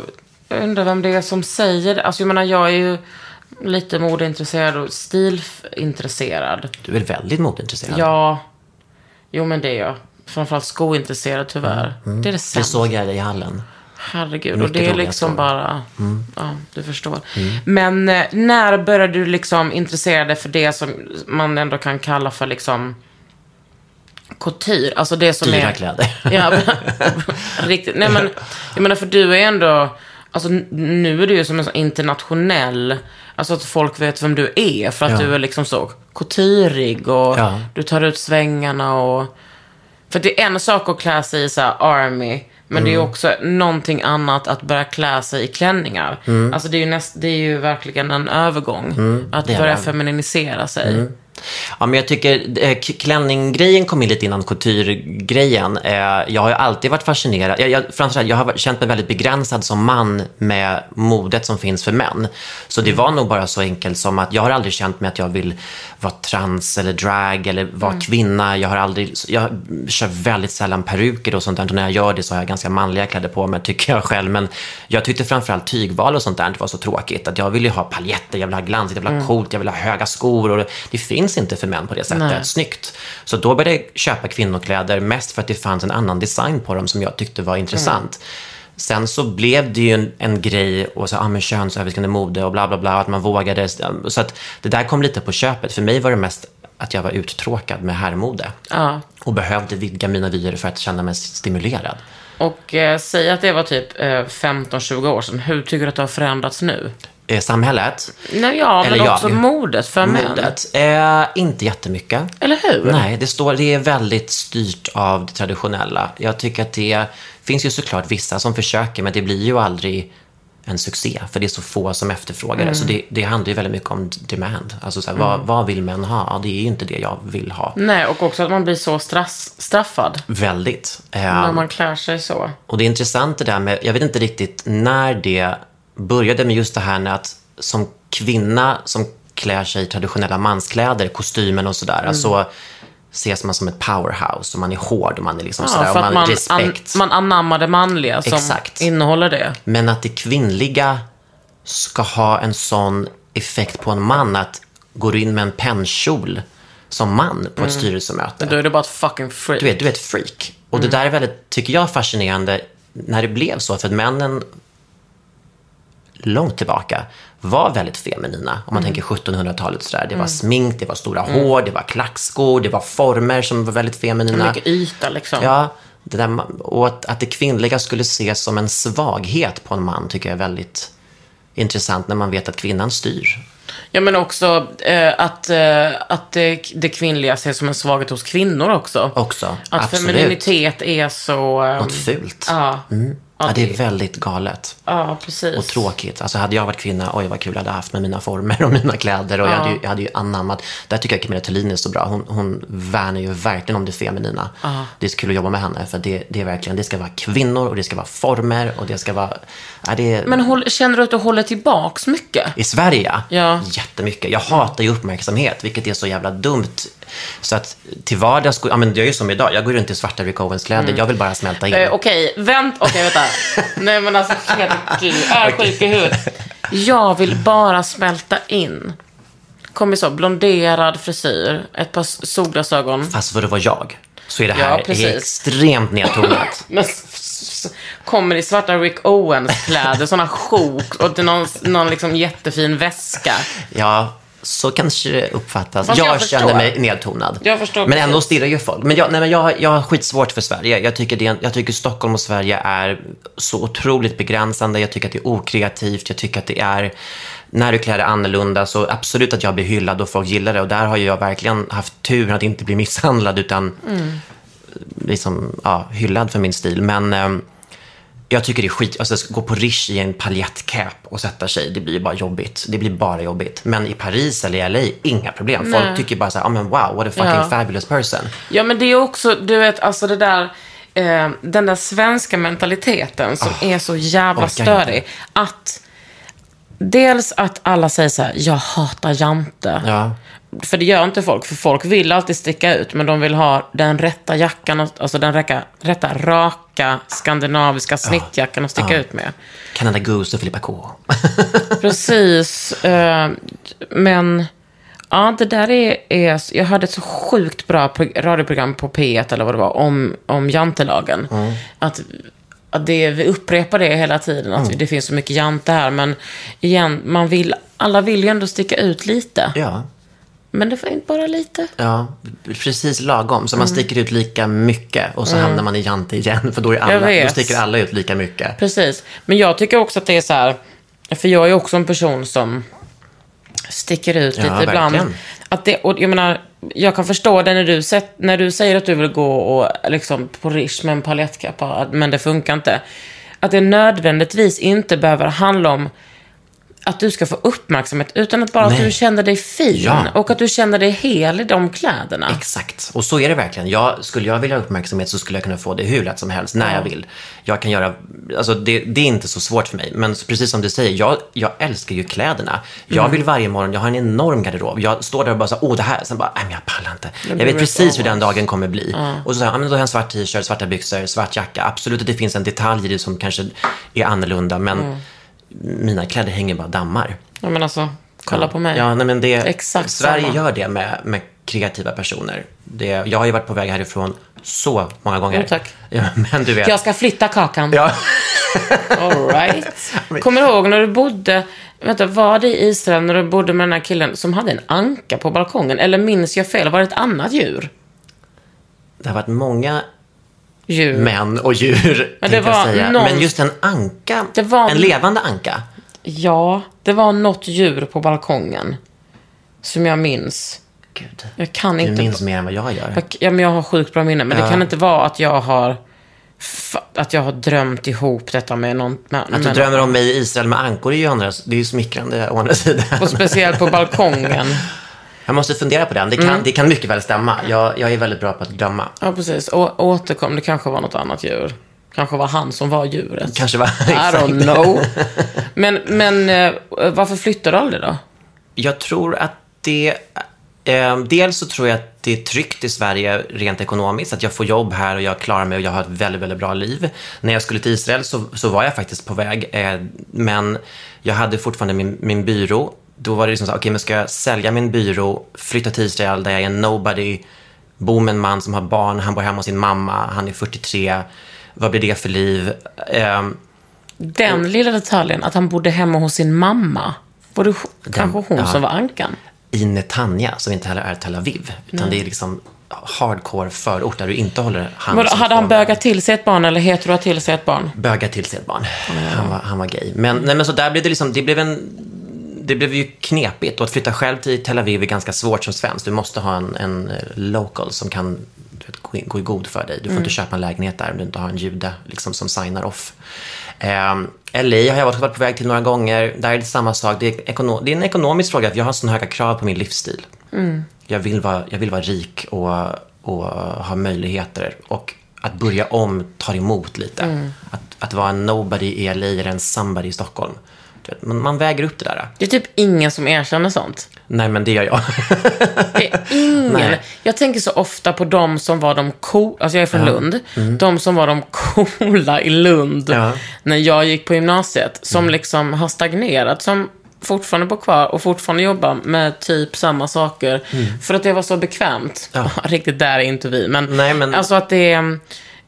[0.53, 2.03] jag undrar vem det är som säger det.
[2.03, 2.97] Alltså jag menar, jag är ju
[3.61, 6.77] lite modeintresserad och stilintresserad.
[6.85, 7.99] Du är väldigt modeintresserad.
[7.99, 8.39] Ja,
[9.31, 9.95] jo men det är jag.
[10.25, 11.93] Framförallt skointresserad tyvärr.
[12.03, 12.71] Det är det Det sämsta.
[12.71, 13.61] såg jag dig i hallen.
[13.97, 15.81] Herregud, och det är liksom bara...
[16.35, 17.19] Ja, du förstår.
[17.65, 20.89] Men eh, när började du liksom intressera dig för det som
[21.27, 22.95] man ändå kan kalla för liksom
[24.39, 24.93] couture?
[24.95, 25.71] Alltså det som Dyra är...
[25.73, 26.07] kläder.
[26.31, 26.51] Ja,
[27.63, 27.95] riktigt.
[27.95, 28.29] Nej men,
[28.75, 29.97] jag menar för du är ändå...
[30.35, 32.97] Alltså nu är du ju som en sån internationell...
[33.35, 35.17] Alltså att folk vet vem du är för att Ja.
[35.27, 37.59] du är liksom så couturig och Ja.
[37.73, 39.37] du tar ut svängarna och...
[40.09, 43.09] För det är en sak att klä sig i så army, men det är Mm.
[43.09, 46.19] också någonting annat att börja klä sig i klänningar.
[46.53, 48.85] Alltså det är ju, näst, det är ju verkligen en övergång.
[48.87, 49.55] att Mm.
[49.55, 51.07] är börja feminisera sig.
[51.79, 55.77] Ja, men jag tycker eh, klänninggrejen kom in lite innan couture-grejen.
[55.77, 55.93] Eh,
[56.27, 57.59] jag har alltid varit fascinerad.
[57.59, 61.83] Jag, jag, framförallt, jag har känt mig väldigt begränsad som man med modet som finns
[61.83, 62.27] för män.
[62.67, 65.19] Så det var nog bara så enkelt som att jag har aldrig känt mig att
[65.19, 65.53] jag vill
[65.99, 68.57] vara trans eller drag eller vara kvinna.
[68.57, 69.49] Jag har aldrig, jag
[69.87, 71.65] kör väldigt sällan peruker och sånt där.
[71.65, 74.03] Och när jag gör det så har jag ganska manliga kläder på mig, tycker jag
[74.03, 74.31] själv.
[74.31, 74.47] Men
[74.87, 77.27] jag tyckte framförallt tygval och sånt där var så tråkigt.
[77.27, 79.59] Att jag ville ju ha paljetter, jag vill ha glans, jag vill ha coolt, jag
[79.59, 80.51] vill ha höga skor.
[80.51, 82.19] Och det finns inte för män på det sättet.
[82.23, 82.45] Nej.
[82.45, 82.97] Snyggt.
[83.25, 86.75] Så då började jag köpa kvinnokläder mest för att det fanns en annan design på
[86.75, 88.19] dem som jag tyckte var intressant.
[88.75, 92.51] Sen så blev det ju en, en grej och så, ah, men könsöverskridande mode och
[92.51, 93.69] bla bla bla, att man vågade.
[94.07, 95.73] Så att det där kom lite på köpet.
[95.73, 96.45] För mig var det mest
[96.77, 98.51] att jag var uttråkad med herrmode.
[98.69, 99.01] Ja.
[99.25, 101.97] Och behövde vidga mina vyer för att känna mig stimulerad.
[102.43, 105.39] Och eh, säg att det var typ eh, 15-20 år sedan.
[105.39, 106.91] Hur tycker du att det har förändrats nu?
[107.27, 109.13] Eh, samhället, Nej, ja, men Eller jag.
[109.13, 110.23] också modet för män.
[110.29, 112.21] modet, eh, inte jättemycket.
[112.39, 112.91] Eller hur?
[112.91, 116.09] Nej, det, står, det är väldigt styrt av det traditionella.
[116.17, 117.05] Jag tycker att det
[117.43, 120.13] finns ju såklart vissa som försöker, men det blir ju aldrig
[120.65, 122.75] en succé, för det är så få som efterfrågar det.
[122.75, 124.75] Så det, det handlar ju väldigt mycket om demand.
[124.81, 126.27] Alltså så här, vad, vad vill män ha?
[126.29, 127.73] Ja, det är ju inte det jag vill ha.
[127.75, 131.01] Nej, och också att man blir så strass, straffad Väldigt.
[131.11, 132.49] När man klär sig så.
[132.65, 135.55] Och det är intressant det där med, jag vet inte riktigt när det
[135.95, 141.07] började med just det här med att som kvinna som klär sig i traditionella manskläder,
[141.07, 142.13] kostymen och sådär, Mm.
[142.13, 142.45] så
[143.13, 145.87] ses man som ett powerhouse och man är hård och man är liksom Ja, sådär,
[145.89, 146.95] och för man har man, an, respekt.
[146.95, 148.81] man anammar det manliga som Exakt.
[148.81, 149.53] innehåller det.
[149.63, 150.99] Men att det kvinnliga
[151.63, 154.61] ska ha en sån effekt på en man att
[154.93, 156.41] går in med en pennkjol
[156.89, 158.45] som man på ett styrelsemöte.
[158.45, 159.61] Då är det bara ett fucking freak.
[159.61, 160.53] Du är, du är ett freak.
[160.69, 162.61] Och det där är väldigt, tycker jag, fascinerande
[162.93, 163.77] när det blev så.
[163.77, 164.43] För att männen
[166.13, 167.05] långt tillbaka
[167.43, 168.61] var väldigt feminina.
[168.65, 170.05] Om man tänker 1700-talet sådär.
[170.09, 173.73] Det var smink, det var stora hår, det var klackskor, det var former som var
[173.73, 174.47] väldigt feminina.
[174.47, 175.39] Mycket yta liksom.
[175.41, 179.83] Ja, det där, och att, att det kvinnliga skulle ses som en svaghet på en
[179.83, 180.91] man tycker jag är väldigt
[181.55, 183.25] intressant när man vet att kvinnan styr.
[183.91, 188.23] Ja, men också eh, att, eh, att det, det kvinnliga ses som en svaghet hos
[188.23, 189.11] kvinnor också.
[189.15, 190.05] Också, Att absolut.
[190.15, 191.63] femininitet är så...
[191.65, 192.45] eh, Något fult.
[192.49, 192.79] Ja,
[193.47, 194.75] Ja, det är väldigt galet.
[194.85, 195.57] ja, precis.
[195.57, 196.21] Och tråkigt.
[196.21, 198.71] Alltså hade jag varit kvinna, oj vad kul jag hade haft med mina former och
[198.71, 199.41] mina kläder.
[199.41, 200.63] Och jag, hade ju, jag hade ju anammat.
[200.87, 202.05] Där tycker jag Camilla Thulin är så bra.
[202.05, 204.49] Hon, hon värnar ju verkligen om det feminina.
[204.99, 205.85] Det är så kul att jobba med henne.
[205.85, 208.85] För det, det är verkligen, det ska vara kvinnor och det ska vara former och
[208.85, 209.37] det ska vara...
[209.87, 212.57] Ja, det är, Men håll, känner du att du håller tillbaks mycket?
[212.57, 213.13] I Sverige?
[213.29, 213.59] Ja.
[213.71, 214.31] Jättemycket.
[214.31, 216.75] Jag hatar ju uppmärksamhet, vilket är så jävla dumt.
[217.41, 219.95] Så att till vardags, ja men det är ju som idag, jag går runt i
[219.95, 220.93] svarta Rick Owens-kläder.
[220.97, 221.73] Jag vill bara smälta in.
[221.73, 222.75] Eh, Okej, vänt.
[222.79, 223.21] Okej, vänta.
[223.77, 226.39] Nej, men alltså, Fredrik, du är sjuk i huvudet.
[226.71, 228.93] Jag vill bara smälta in.
[229.73, 233.11] Kommer så, blonderad frisyr, ett par solglasögon.
[233.11, 235.05] Fast för att vara jag, så är det Ja, här precis.
[235.15, 236.63] extremt nedtonat.
[236.67, 236.83] Men
[238.05, 243.33] kommer i svarta Rick Owens-kläder, sådana sjok och någon, någon liksom jättefin väska.
[243.69, 244.13] Ja,
[244.43, 245.87] så kanske det uppfattas.
[245.87, 247.39] Fast jag jag känner mig nedtonad.
[247.43, 248.83] Jag förstår Men ändå stirrar ju folk.
[248.83, 250.79] Men jag, nej, men jag, jag har skitsvårt för Sverige.
[250.79, 253.01] Jag tycker, det, jag tycker Stockholm och Sverige är
[253.37, 254.79] så otroligt begränsande.
[254.79, 256.09] Jag tycker att det är okreativt.
[256.09, 256.93] Jag tycker att det är...
[257.49, 260.61] När du klär dig annorlunda så absolut att jag blir hyllad och folk gillar det.
[260.61, 264.19] Och där har jag verkligen haft tur att inte bli misshandlad utan Mm.
[265.07, 266.81] liksom, ja, hyllad för min stil.
[266.81, 267.41] Men...
[268.33, 271.69] Jag tycker det är skit, alltså gå på Rish i en paljettcap och sätta sig,
[271.69, 272.65] det blir bara jobbigt.
[272.69, 273.65] Det blir bara jobbigt.
[273.65, 275.71] Men i Paris eller i LA, inga problem.
[275.73, 277.49] Folk tycker bara så här, oh, men wow, what a fucking Ja.
[277.49, 278.19] fabulous person.
[278.49, 280.43] Ja, men det är också, du vet, alltså det där,
[280.93, 285.07] eh, den där svenska mentaliteten som är så jävla Ah, störig.
[285.33, 285.81] Att,
[286.77, 289.81] dels att alla säger så här, jag hatar jante.
[289.85, 290.11] Ja.
[290.63, 293.69] För det gör inte folk, för folk vill alltid sticka ut, men de vill ha
[293.71, 299.33] den rätta jackan, alltså den räcka, rätta raka skandinaviska snittjackan att sticka ut med.
[299.73, 300.89] Canada Goose och Filippa K.
[301.81, 302.83] Precis.
[302.83, 303.31] eh,
[303.89, 304.45] men
[305.09, 306.41] ja, det där är, är...
[306.53, 310.15] Jag hörde ett så sjukt bra pro- radioprogram på P1 eller vad det var om,
[310.25, 311.27] om jantelagen.
[311.79, 312.01] Att,
[312.69, 315.91] att det, vi upprepar det hela tiden, att det finns så mycket jante här.
[315.91, 316.15] Men
[316.59, 319.51] igen, man vill, alla vill ju ändå sticka ut lite.
[319.55, 319.83] Ja.
[320.55, 321.67] Men det får inte bara lite.
[321.77, 322.07] Ja,
[322.63, 323.47] precis lagom.
[323.47, 323.75] Så man Mm.
[323.75, 326.53] sticker ut lika mycket och så hamnar man i jante igen.
[326.53, 328.57] För då, är alla, då sticker alla ut lika mycket.
[328.59, 329.03] Precis.
[329.25, 330.55] Men jag tycker också att det är så här,
[331.11, 332.63] för jag är också en person som
[333.69, 334.95] sticker ut Ja, lite ibland.
[334.95, 335.15] verkligen.
[335.49, 336.41] Att det, och jag menar,
[336.75, 337.81] jag kan förstå det när du,
[338.17, 342.11] när du säger att du vill gå och, liksom, på Rish med en palettkappa, men
[342.11, 342.81] det funkar inte.
[343.39, 345.89] Att det nödvändigtvis inte behöver handla om
[346.85, 348.85] att du ska få uppmärksamhet, utan att bara att Nej.
[348.85, 349.75] du känner dig fin.
[349.81, 350.05] Ja.
[350.13, 352.29] Och att du känner dig hel i de kläderna.
[352.37, 352.91] Exakt.
[352.93, 353.69] Och så är det verkligen.
[353.69, 356.29] Jag, skulle jag vilja ha uppmärksamhet så skulle jag kunna få det hur lätt som
[356.29, 357.05] helst, när jag vill.
[357.43, 357.93] Jag kan göra,
[358.37, 359.91] alltså det, det är inte så svårt för mig.
[359.95, 362.59] Men precis som du säger, jag, jag älskar ju kläderna.
[362.87, 363.11] Jag Mm.
[363.11, 364.79] vill varje morgon, jag har en enorm garderob.
[364.79, 366.91] Jag står där och bara så, åh det här, sen bara, nej men jag pallar
[366.91, 367.09] inte.
[367.29, 368.95] Jag vet precis hur den dagen kommer bli.
[369.25, 371.35] Och så säger jag, ja, men då har jag en svart t-shirt, svarta byxor, svart
[371.35, 371.63] jacka.
[371.65, 373.45] Absolut att det finns en detalj i det som kanske
[373.93, 374.97] är annorlunda, men Mm.
[375.61, 377.15] Mina kläder hänger bara dammar.
[377.41, 377.89] Ja, men alltså,
[378.23, 378.77] kolla på mig.
[378.77, 380.35] Ja, nej, men det, Exakt Sverige samma.
[380.35, 382.45] gör det med, med kreativa personer.
[382.63, 385.39] Det, jag har ju varit på väg härifrån så många gånger.
[385.41, 385.73] Jo, tack.
[385.89, 386.67] Ja, men du vet.
[386.67, 387.71] Jag ska flytta kakan.
[387.73, 387.91] Ja.
[388.99, 389.93] All right.
[390.21, 391.43] Kommer du ihåg när du bodde,
[391.79, 394.59] vänta, var det i Israel när du bodde med den här killen som hade en
[394.65, 395.79] anka på balkongen?
[395.79, 396.69] Eller minns jag fel?
[396.69, 397.69] Var det ett annat djur?
[398.97, 399.81] Det har varit många
[400.67, 400.97] Djur.
[400.97, 402.91] män och djur, Men det jag var säga.
[402.91, 405.61] någon- Men just en anka, Det var- en levande anka.
[406.03, 408.75] Ja, det var något djur på balkongen.
[409.61, 410.59] Som jag minns.
[410.93, 412.01] Gud, Jag kan du inte...
[412.01, 412.91] minns mer än vad jag gör.
[412.95, 414.23] Jag, ja, men jag har sjukt bra minne.
[414.23, 414.49] Men det Ja.
[414.49, 415.77] kan inte vara att jag har...
[416.95, 418.97] Att jag har drömt ihop detta med någon...
[419.09, 421.55] Med, Att du med drömmer om mig i Israel med ankor är ju, andra, det
[421.55, 422.85] är ju smickrande å andra sidan.
[423.01, 424.45] Och speciellt på balkongen.
[425.25, 426.09] Jag måste fundera på den.
[426.09, 426.41] Det kan, Mm.
[426.43, 427.39] det kan mycket väl stämma.
[427.49, 428.87] Jag, jag är väldigt bra på att glömma.
[429.01, 429.47] Ja, precis.
[429.47, 430.35] Och återkom.
[430.35, 431.53] Det kanske var något annat djur.
[431.95, 433.35] Kanske var han som var djuret.
[433.37, 433.67] Kanske var...
[433.87, 434.79] I don't know.
[435.55, 436.53] Men, men eh,
[436.93, 437.97] varför flyttar du aldrig då?
[438.55, 439.31] Jag tror att
[439.61, 439.93] det...
[440.65, 444.13] Eh, dels så tror jag att det är tryggt i Sverige rent ekonomiskt.
[444.13, 446.39] Att jag får jobb här och jag klarar mig och jag har ett väldigt, väldigt
[446.39, 446.89] bra liv.
[447.21, 449.49] När jag skulle till Israel så, så var jag faktiskt på väg.
[449.51, 449.79] Eh,
[450.11, 450.57] men
[451.01, 452.73] jag hade fortfarande min, min byrå.
[452.95, 456.23] Då var det liksom så okej, men ska jag sälja min byrå, flytta till Israel
[456.23, 457.19] där jag är en nobody,
[457.77, 460.33] bo med en man som har barn, han bor hemma hos sin mamma, han är
[460.33, 461.01] 43.
[461.53, 462.53] Vad blir det för liv?
[462.87, 463.29] Eh,
[463.97, 466.93] Den lilla detaljen, att han bodde hemma hos sin mamma.
[467.33, 467.53] Var det
[467.93, 468.45] kanske hon ja.
[468.45, 469.15] som var ankan?
[469.53, 471.53] i Netanya, som inte heller är Tel Aviv.
[471.71, 475.81] Utan det är liksom hardcore förort där du inte håller hand som hade han bögat
[475.81, 477.71] till sig ett barn eller hetero till sig ett barn?
[477.75, 478.65] Bögat till sig ett barn.
[479.15, 479.91] Han, var, han var gay.
[479.95, 481.69] Men, nej, men så där blev det liksom, det blev en...
[482.45, 485.53] Det blev ju knepigt och att flytta själv till Tel Aviv är ganska svårt som
[485.53, 485.85] svensk.
[485.85, 488.17] Du måste ha en, en eh, local som kan
[488.65, 489.79] vet, gå, i- god för dig.
[489.83, 492.29] Du får inte köpa en lägenhet där om du inte har en jude liksom, som
[492.29, 492.93] signar off.
[493.63, 496.15] Um, LA har jag varit, på väg till några gånger.
[496.19, 496.97] Där är det samma sak.
[496.99, 498.49] Det är, ekono, det är en ekonomisk fråga.
[498.49, 500.05] för Jag har så höga krav på min livsstil.
[500.87, 502.65] Jag, vill vara, jag vill vara rik och,
[503.01, 503.23] och
[503.65, 504.55] ha möjligheter.
[504.67, 507.03] Och att börja om tar emot lite.
[507.51, 510.33] Att, att vara en nobody i LA eller en somebody i Stockholm.
[510.89, 512.07] Vet, Man, väger upp det där.
[512.17, 513.89] Det är typ ingen som erkänner sånt.
[514.07, 514.79] Nej, men det gör jag.
[515.75, 516.49] Det är ingen.
[516.53, 516.81] Nej.
[517.03, 520.19] Jag tänker så ofta på de som var de coola, alltså jag är från Lund,
[520.59, 523.11] de som var de coola i Lund Ja.
[523.43, 526.69] när jag gick på gymnasiet, som liksom har stagnerat, som
[527.01, 530.41] fortfarande bor kvar och fortfarande jobbar med typ samma saker.
[530.81, 532.09] För att det var så bekvämt.
[532.13, 532.31] Ja.
[532.43, 534.99] Riktigt där är inte vi, men, Nej, men- alltså att det är...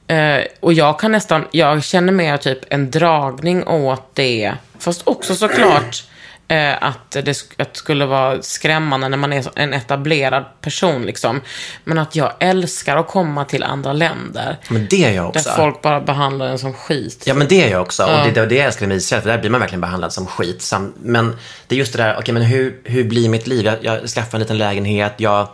[0.07, 4.53] Eh, och jag kan nästan, jag känner mer typ en dragning åt det.
[4.79, 6.03] Fast också såklart
[6.47, 7.19] eh, att det
[7.57, 11.41] att det skulle vara skrämmande när man är en etablerad person liksom.
[11.83, 14.57] Men att jag älskar att komma till andra länder.
[14.69, 15.49] Men det är jag Där också.
[15.49, 17.23] folk bara behandlar en som skit.
[17.27, 18.03] Ja, men det är jag också.
[18.03, 20.25] Och det, är det jag älskar med Israel, för där blir man verkligen behandlad som
[20.27, 20.71] skit.
[21.01, 23.65] Men det är just det där, okej, men hur, hur blir mitt liv?
[23.65, 25.47] Jag, jag skaffar en liten lägenhet, jag,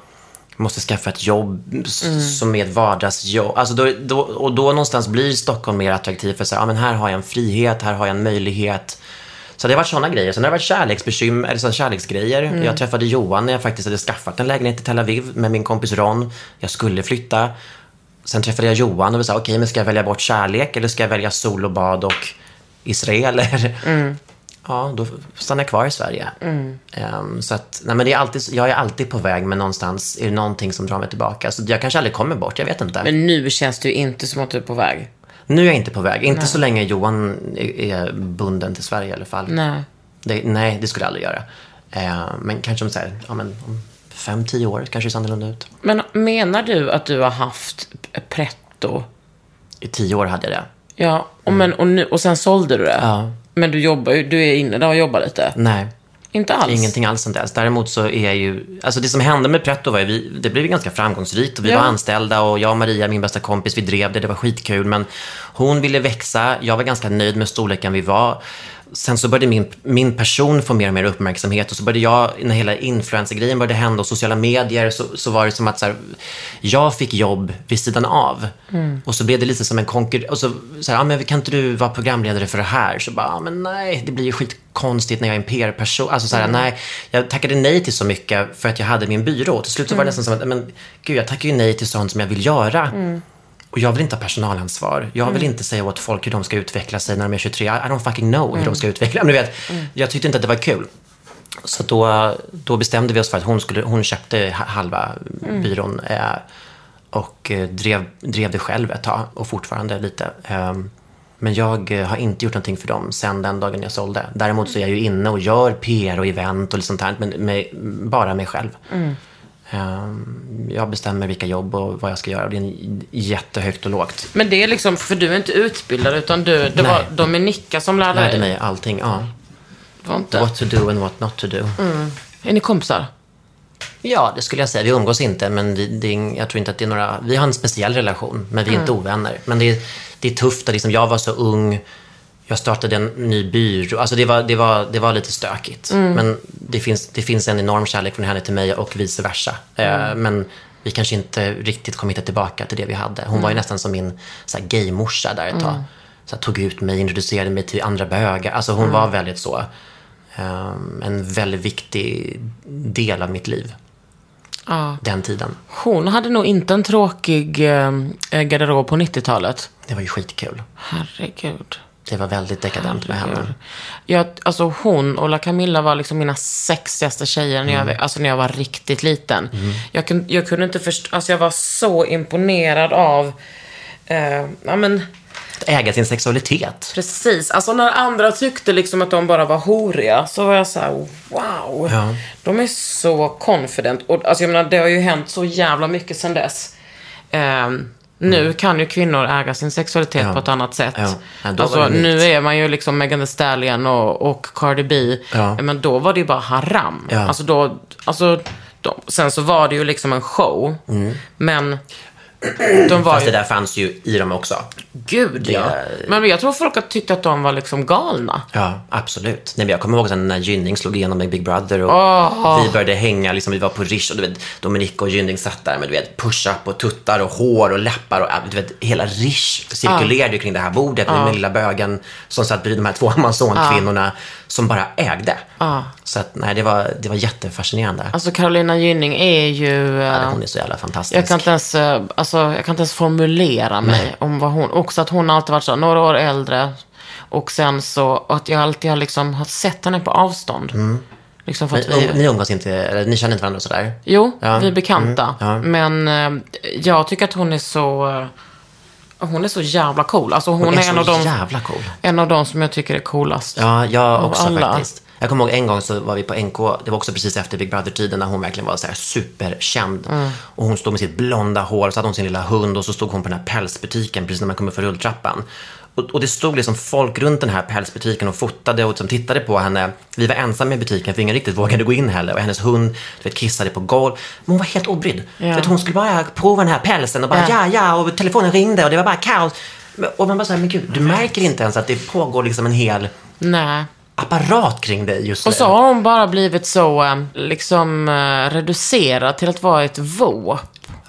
[0.57, 3.57] måste skaffa ett jobb s- som är ett vardagsjobb.
[3.57, 6.75] Alltså då, då, och då någonstans blir Stockholm mer attraktivt för så här, ja, men
[6.75, 9.00] här har jag en frihet, här har jag en möjlighet.
[9.61, 10.31] Så det har varit sådana grejer.
[10.31, 12.63] Sen har det varit kärleksbekymmer, eller kärleksgrejer.
[12.65, 15.63] Jag träffade Johan när jag faktiskt hade skaffat en lägenhet i Tel Aviv med min
[15.63, 16.31] kompis Ron.
[16.59, 17.49] Jag skulle flytta.
[18.23, 20.87] Sen träffade jag Johan och vi sa, okej, men ska jag välja bort kärlek eller
[20.87, 22.27] ska jag välja sol och bad och
[22.83, 23.39] Israel?
[23.39, 23.75] Eller?
[24.67, 26.27] Ja, då stannar jag kvar i Sverige.
[26.93, 30.17] Ehm, så att, nej men det är alltid, jag är alltid på väg, men någonstans
[30.21, 31.51] är det någonting som drar mig tillbaka.
[31.51, 33.03] Så jag kanske aldrig kommer bort, jag vet inte.
[33.03, 35.09] Men nu känns det ju inte som att du är på väg.
[35.55, 36.23] Nu är jag inte på väg.
[36.23, 39.45] Inte så länge Johan är, bunden till Sverige i alla fall.
[39.49, 39.83] Nej.
[40.23, 41.43] Det, nej, det skulle jag aldrig göra.
[41.91, 45.19] Ehm, men kanske om, så här, ja, men, om fem, tio år kanske det ser
[45.19, 45.67] annorlunda ut.
[45.81, 47.87] Men menar du att du har haft
[48.29, 49.03] pretto?
[49.79, 50.63] I tio år hade jag det.
[51.03, 52.99] Ja, och, men, och, nu, och sen sålde du det?
[53.01, 53.31] Ja.
[53.53, 55.53] Men du jobbar ju, du är inne där och jobbar lite?
[55.55, 55.87] Nej.
[56.31, 56.71] Inte alls?
[56.73, 57.51] Ingenting alls sen dess.
[57.51, 60.49] Däremot så är jag ju, alltså det som hände med Pretto var ju, vi, det
[60.49, 61.79] blev ganska framgångsrikt och vi Ja.
[61.79, 64.85] var anställda och jag och Maria, min bästa kompis, vi drev det, det var skitkul.
[64.85, 65.05] Men
[65.53, 68.41] hon ville växa, jag var ganska nöjd med storleken vi var.
[68.93, 72.31] Sen så började min, min person få mer och mer uppmärksamhet och så började jag,
[72.43, 75.85] när hela influencer-grejen började hända och sociala medier, så, så var det som att så
[75.85, 75.95] här,
[76.61, 78.47] jag fick jobb vid sidan av.
[79.05, 80.31] Och så blev det lite som en konkurrens.
[80.31, 80.51] Och så,
[80.81, 82.99] så här, ah, men kan inte du vara programledare för det här?
[82.99, 86.09] Så bara, ah, men nej, det blir ju skitkonstigt när jag är en PR-person.
[86.09, 86.77] Alltså så här, nej,
[87.11, 89.61] jag tackade nej till så mycket för att jag hade min byrå.
[89.61, 90.71] Till slut så var det nästan som att, men
[91.03, 92.91] gud, jag tackar ju nej till sånt som jag vill göra.
[93.71, 95.09] Och jag vill inte ha personalansvar.
[95.13, 97.67] Jag vill inte säga åt folk hur de ska utveckla sig när de är 23.
[97.67, 99.53] I don't fucking know hur de ska utveckla Men du vet,
[99.93, 100.87] Jag tyckte inte att det var kul.
[101.63, 105.11] Så då, då bestämde vi oss för att hon, skulle, hon köpte ha- halva
[105.63, 106.19] byrån eh,
[107.09, 110.31] och eh, drev, drev det själv ett tag och fortfarande lite.
[110.43, 110.89] Ehm,
[111.39, 114.25] men jag eh, har inte gjort någonting för dem sen den dagen jag sålde.
[114.35, 117.29] Däremot så är jag ju inne och gör PR och event och sånt här, men
[117.29, 117.65] med,
[118.03, 118.69] bara mig själv.
[119.73, 122.49] Ehm, jag bestämmer vilka jobb och vad jag ska göra.
[122.49, 122.73] Det är
[123.11, 124.27] jättehögt och lågt.
[124.33, 126.83] Men det är liksom, för du är inte utbildad utan du, det Nej.
[126.83, 128.39] var Dominika som lärde Lärde dig?
[128.39, 128.99] mig allting.
[128.99, 129.27] Ja.
[130.05, 130.39] Var inte?
[130.39, 131.57] What to do and what not to do.
[132.43, 133.05] Är ni kompisar?
[134.01, 134.83] Ja, det skulle jag säga.
[134.83, 137.19] Vi umgås inte, men det, det, jag tror inte att det är några...
[137.23, 139.39] Vi har en speciell relation, men vi är inte ovänner.
[139.45, 139.81] Men det, är-
[140.19, 140.69] det är tufft.
[140.69, 141.79] Att liksom, jag var så ung.
[142.51, 143.99] Jag startade en ny byrå.
[143.99, 145.91] Alltså det, var, det, var, det var lite stökigt.
[145.93, 149.55] Men det finns, det finns en enorm kärlek från henne till mig och vice versa.
[149.75, 150.45] Eh, men
[150.83, 153.23] vi kanske inte riktigt kom hitta tillbaka till det vi hade.
[153.27, 155.83] Hon var ju nästan som min så här, gaymorsa där ett tag.
[156.25, 158.51] Så här, tog ut mig, introducerade mig till andra bögar.
[158.51, 159.63] Alltså hon var väldigt så.
[160.35, 163.73] ehm, en väldigt viktig del av mitt liv
[164.67, 164.97] Ja.
[165.01, 165.55] den tiden.
[165.67, 167.91] Hon hade nog inte en tråkig eh,
[168.41, 169.69] garderob på 90-talet.
[169.87, 170.63] Det var ju skitkul.
[170.75, 171.79] Herregud.
[172.09, 173.53] Det var väldigt dekadent med henne.
[174.05, 178.29] Jag, alltså hon och La Camilla var liksom mina sexigaste tjejer när, jag, alltså när
[178.29, 179.49] jag var riktigt liten.
[179.91, 183.33] Jag, kun, jag kunde inte förstå, alltså jag var så imponerad av,
[184.05, 185.05] eh, ja men
[185.57, 186.91] Att äga sin sexualitet.
[186.95, 190.79] precis, alltså när andra tyckte liksom att de bara var horiga så var jag så
[190.79, 190.91] här:
[191.29, 191.89] wow.
[191.91, 192.15] Ja.
[192.43, 194.01] De är så confident.
[194.07, 196.75] Och alltså jag menar, det har ju hänt så jävla mycket sedan dess.
[197.31, 200.33] Ehm, nu kan ju kvinnor äga sin sexualitet Ja.
[200.33, 200.93] på ett annat sätt.
[200.97, 201.13] Ja.
[201.43, 205.17] Ja, då alltså, nu är man ju liksom Megan Thee Stallion och, och Cardi B.
[205.61, 207.09] Men då var det ju bara haram.
[207.13, 208.39] Alltså då, alltså,
[208.81, 210.75] de, sen så var det ju liksom en show.
[211.37, 211.77] Men
[212.89, 213.31] de var Fast ju...
[213.31, 214.55] det där fanns ju i dem också.
[214.91, 215.59] Gud ja.
[215.61, 218.41] Det- Men jag tror folk har tyckt att de var liksom galna.
[218.51, 219.53] Ja, absolut.
[219.57, 222.63] Nej, men jag kommer ihåg sen när Gynning slog igenom med Big Brother och Åh.
[222.63, 225.65] vi började hänga, liksom, vi var på Rish och du vet, Dominika och Gynning satt
[225.65, 229.05] där med du vet, push-up och tuttar och hår och läppar och du vet, hela
[229.05, 232.85] Rish cirkulerade ju kring det här bordet med den lilla bögen som satt bredvid de
[232.85, 234.11] här två Amazonkvinnorna
[234.47, 235.37] som bara ägde.
[236.03, 238.05] Så att, nej, det var, det var jättefascinerande.
[238.13, 239.93] Alltså Carolina Gynning är ju...
[239.93, 241.17] Ja, eh, hon är så jävla fantastisk.
[241.17, 244.71] Jag kan inte ens, eh, alltså, jag kan inte ens formulera mig om vad hon...
[244.71, 246.69] Också att hon alltid varit så, några år äldre.
[247.29, 250.71] Och sen så att jag alltid har liksom har sett henne på avstånd.
[251.45, 251.99] Liksom för att Mm.
[251.99, 253.91] Ni, vi, ni umgås inte, eller ni känner inte varandra sådär?
[254.03, 254.57] jo, Ja.
[254.59, 255.35] vi är bekanta.
[255.41, 255.61] Mm, ja.
[255.61, 256.43] Men eh,
[256.81, 258.27] jag tycker att hon är så...
[259.19, 260.33] hon är så jävla cool.
[260.33, 261.83] Alltså hon, Hon är, är en, av de, cool.
[262.01, 263.57] en av de som jag tycker är coolast.
[263.61, 264.71] Ja, jag Av också alla.
[264.73, 265.03] faktiskt.
[265.21, 267.57] Jag kommer ihåg en gång så var vi på NK, det var också precis efter
[267.57, 270.07] Big Brother-tiden när hon verkligen var så här superkänd.
[270.09, 270.29] Mm.
[270.37, 272.93] Och hon stod med sitt blonda hår, så hade hon sin lilla hund och så
[272.93, 275.43] stod hon på den här pälsbutiken precis när man kommer för rulltrappan.
[275.95, 279.39] Och, och det stod liksom folk runt den här pälsbutiken och fotade och som tittade
[279.39, 279.91] på henne.
[280.17, 282.33] Vi var ensamma i butiken för ingen riktigt vågade gå in heller.
[282.33, 284.13] Och hennes hund du vet, kissade på golv.
[284.45, 285.23] Men hon var helt obrydd.
[285.37, 285.55] Ja.
[285.55, 287.67] Vet, hon skulle bara prova den här pälsen och bara ja, Ja.
[287.73, 289.53] ja, och telefonen ringde och det var bara kaos.
[290.17, 292.65] Och man bara så här, men gud, du märker inte ens att det pågår liksom
[292.65, 293.09] en hel
[293.39, 293.85] Nej.
[294.21, 295.55] Apparat kring dig just Och nu.
[295.57, 300.59] så har hon bara blivit så eh, liksom eh, reducerad till att vara ett våp.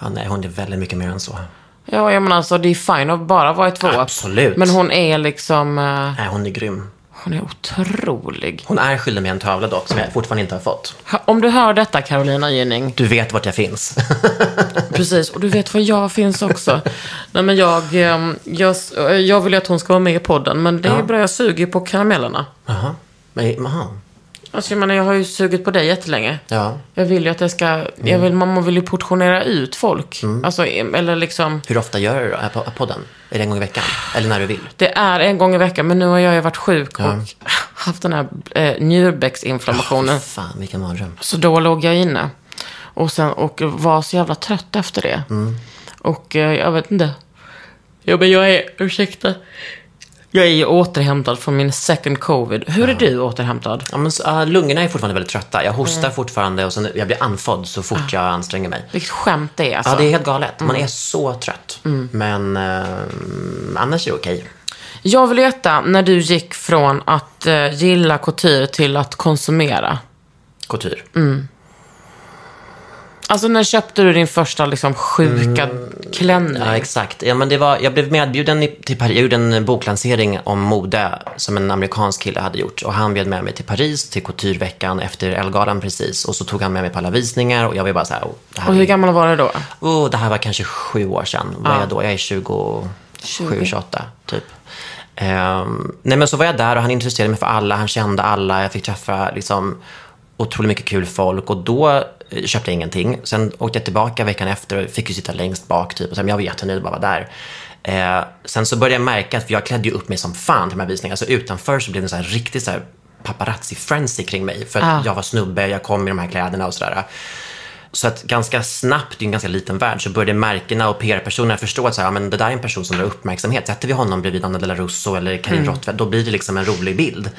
[0.01, 1.39] Ja, nej, hon är väldigt mycket mer än så.
[1.87, 3.95] Ja, jag menar alltså det är fine att bara vara ett våp.
[3.97, 4.57] Absolut.
[4.57, 5.85] Men hon är liksom, eh,
[6.19, 6.91] Nej, hon är grym.
[7.11, 8.65] hon är otrolig.
[8.67, 10.95] Hon är skyldig mig en tavla dock, som jag fortfarande inte har fått.
[11.25, 13.97] Om du hör detta Carolina Gynning, Du vet vart jag finns.
[14.95, 16.81] precis, och du vet var jag finns också.
[17.33, 17.83] Nej men jag,
[18.45, 18.77] jag,
[19.21, 21.31] jag vill ju att hon ska vara med i podden, men det är bra, jag
[21.31, 22.47] suger på karamellerna.
[22.67, 22.95] Jaha.
[23.33, 23.93] Men, aha.
[24.55, 26.39] Alltså jag menar, jag har ju sugit på dig jättelänge.
[26.49, 26.79] Ja.
[26.95, 30.23] Jag vill ju att det ska, jag vill, man vill ju portionera ut folk.
[30.45, 33.01] Alltså, eller liksom, Hur ofta gör du då, podden?
[33.31, 33.85] Är det en gång i veckan?
[34.17, 34.61] Eller när du vill?
[34.77, 37.05] det är en gång i veckan, men nu har jag ju varit sjuk och
[37.75, 40.21] haft den här eh, njurbäcksinflammationen.
[40.21, 41.17] Fan, vilken mardröm.
[41.21, 42.31] Så då låg jag inne.
[42.75, 45.23] Och, sen, och var så jävla trött efter det.
[45.99, 47.11] Och eh, jag vet inte.
[48.03, 49.35] Ja, men jag är, ursäkta.
[50.35, 52.65] Jag är ju återhämtad från min second covid.
[52.67, 53.85] Hur är du återhämtad?
[53.93, 55.65] Ja, men, så, ah, lungorna är fortfarande väldigt trötta.
[55.65, 58.85] Jag hostar fortfarande och sen, jag blir andfådd så fort jag anstränger mig.
[58.93, 59.93] Vilket skämt det är alltså.
[59.93, 60.61] Ja, det är helt galet.
[60.61, 61.79] Man är så trött.
[62.13, 62.85] Men eh,
[63.77, 64.45] annars är det okej.
[65.03, 69.99] Jag vill veta när du gick från att eh, gilla couture till att konsumera.
[70.67, 70.99] Couture.
[73.33, 75.69] Alltså när köpte du din första liksom sjuka
[76.13, 76.63] klänning?
[76.67, 77.23] Ja, exakt.
[77.23, 79.15] Ja, men det var, jag blev medbjuden i, till Paris.
[79.15, 82.83] Jag gjorde en boklansering om mode som en amerikansk kille hade gjort.
[82.83, 86.25] Och han bjöd med mig till Paris, till Coutureveckan efter Ellegalan precis.
[86.25, 88.23] Och så tog han med mig på alla visningar och jag var bara så här,
[88.23, 89.53] oh, det, här Och hur är- gammal var du då?
[89.81, 91.47] oh, det här var kanske sju år sedan.
[91.59, 92.03] Vad är jag då?
[92.03, 94.45] Jag är 27, 28 typ.
[95.17, 98.23] Ehm, nej men så var jag där och han intresserade mig för alla, han kände
[98.23, 99.79] alla, jag fick träffa liksom
[100.37, 102.03] otroligt mycket kul folk och då eh,
[102.47, 103.21] köpte jag ingenting.
[103.25, 106.29] Sen åkte jag tillbaka veckan efter och fick ju sitta längst bak typ och sen,
[106.29, 107.29] jag var jättenöjd bara vara där.
[107.83, 110.69] Eh, sen så började jag märka att, för jag klädde ju upp mig som fan
[110.69, 112.83] till de här visningarna, så utanför så blev det en så här riktigt så här
[113.23, 114.67] paparazzi-frenzy kring mig.
[114.67, 117.05] För att jag var snubbe, jag kom i de här kläderna och sådär.
[117.95, 121.87] Så att ganska snabbt, är en ganska liten värld, så började märkena och PR-personerna förstå
[121.87, 123.67] att så här, ja, men det där är en person som drar uppmärksamhet.
[123.67, 125.75] Sätter vi honom bredvid Anna de la Russo eller Karin Mm.
[125.75, 127.31] Rottweiler, då blir det liksom en rolig bild.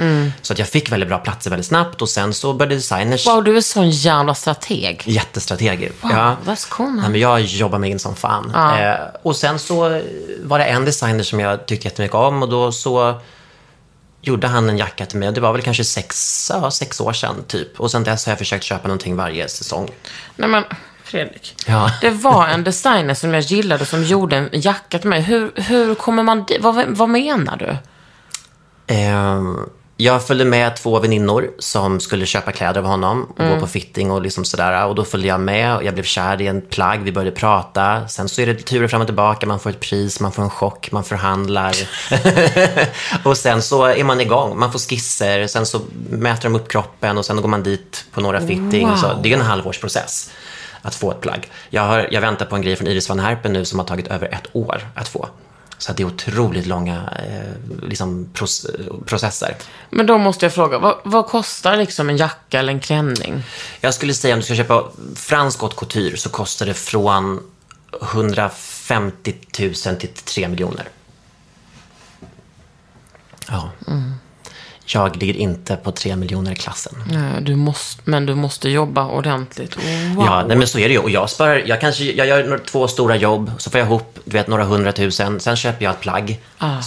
[0.41, 3.43] Så att jag fick väldigt bra platser väldigt snabbt och sen så började designers Wow,
[3.43, 5.01] du är sån jävla strateg.
[5.05, 5.91] Jättestrateger.
[6.01, 6.37] Wow, ja.
[6.45, 8.51] that's cool, men jag jobbar mig in som fan.
[8.55, 10.01] Eh, och sen så
[10.43, 13.19] var det en designer som jag tyckte jättemycket om och då så
[14.23, 15.27] gjorde han en jacka till mig.
[15.27, 17.79] Och Det var väl kanske sex, ja, sex år sedan typ.
[17.79, 19.89] Och sen dess har jag försökt köpa någonting varje säsong.
[20.35, 20.63] Nej men,
[21.03, 21.55] Fredrik.
[21.67, 21.91] Ja.
[22.01, 25.21] Det var en designer som jag gillade som gjorde en jacka till mig.
[25.21, 26.61] Hur, hur kommer man dit?
[26.61, 27.77] Vad, vad menar du?
[28.93, 33.67] Ehm, jag följde med två väninnor som skulle köpa kläder av honom och gå på
[33.67, 34.85] fitting och liksom sådär.
[34.85, 36.99] Och då följde jag med och jag blev kär i en plagg.
[37.03, 38.07] Vi började prata.
[38.07, 39.45] Sen så är det turer fram och tillbaka.
[39.45, 41.75] Man får ett pris, man får en chock, man förhandlar.
[43.23, 44.59] och sen så är man igång.
[44.59, 48.21] Man får skisser, sen så mäter de upp kroppen och sen går man dit på
[48.21, 48.87] några fitting.
[48.87, 48.95] Wow.
[48.95, 50.31] Så det är en halvårsprocess
[50.81, 51.49] att få ett plagg.
[51.69, 54.07] Jag, har, jag väntar på en grej från Iris van Herpen nu som har tagit
[54.07, 55.29] över ett år att få.
[55.83, 58.29] Så det är otroligt långa eh, liksom,
[59.05, 59.55] processer.
[59.89, 63.43] Men då måste jag fråga, vad, vad kostar liksom en jacka eller en klänning?
[63.81, 64.83] Jag skulle säga om du ska köpa
[65.15, 67.43] fransk haute couture så kostar det från
[68.01, 70.87] 150 000 till 3 miljoner.
[73.47, 73.71] Ja.
[74.85, 76.93] Jag ligger inte på 3 miljoner klassen.
[77.11, 79.75] Nej, Du måste, men du måste jobba ordentligt.
[80.15, 80.25] Wow.
[80.25, 80.99] Ja, nej, men så är det ju.
[80.99, 84.31] Och jag sparar, jag kanske, jag gör två stora jobb, så får jag ihop, du
[84.37, 85.39] vet, några hundratusen.
[85.39, 86.39] Sen köper jag ett plagg.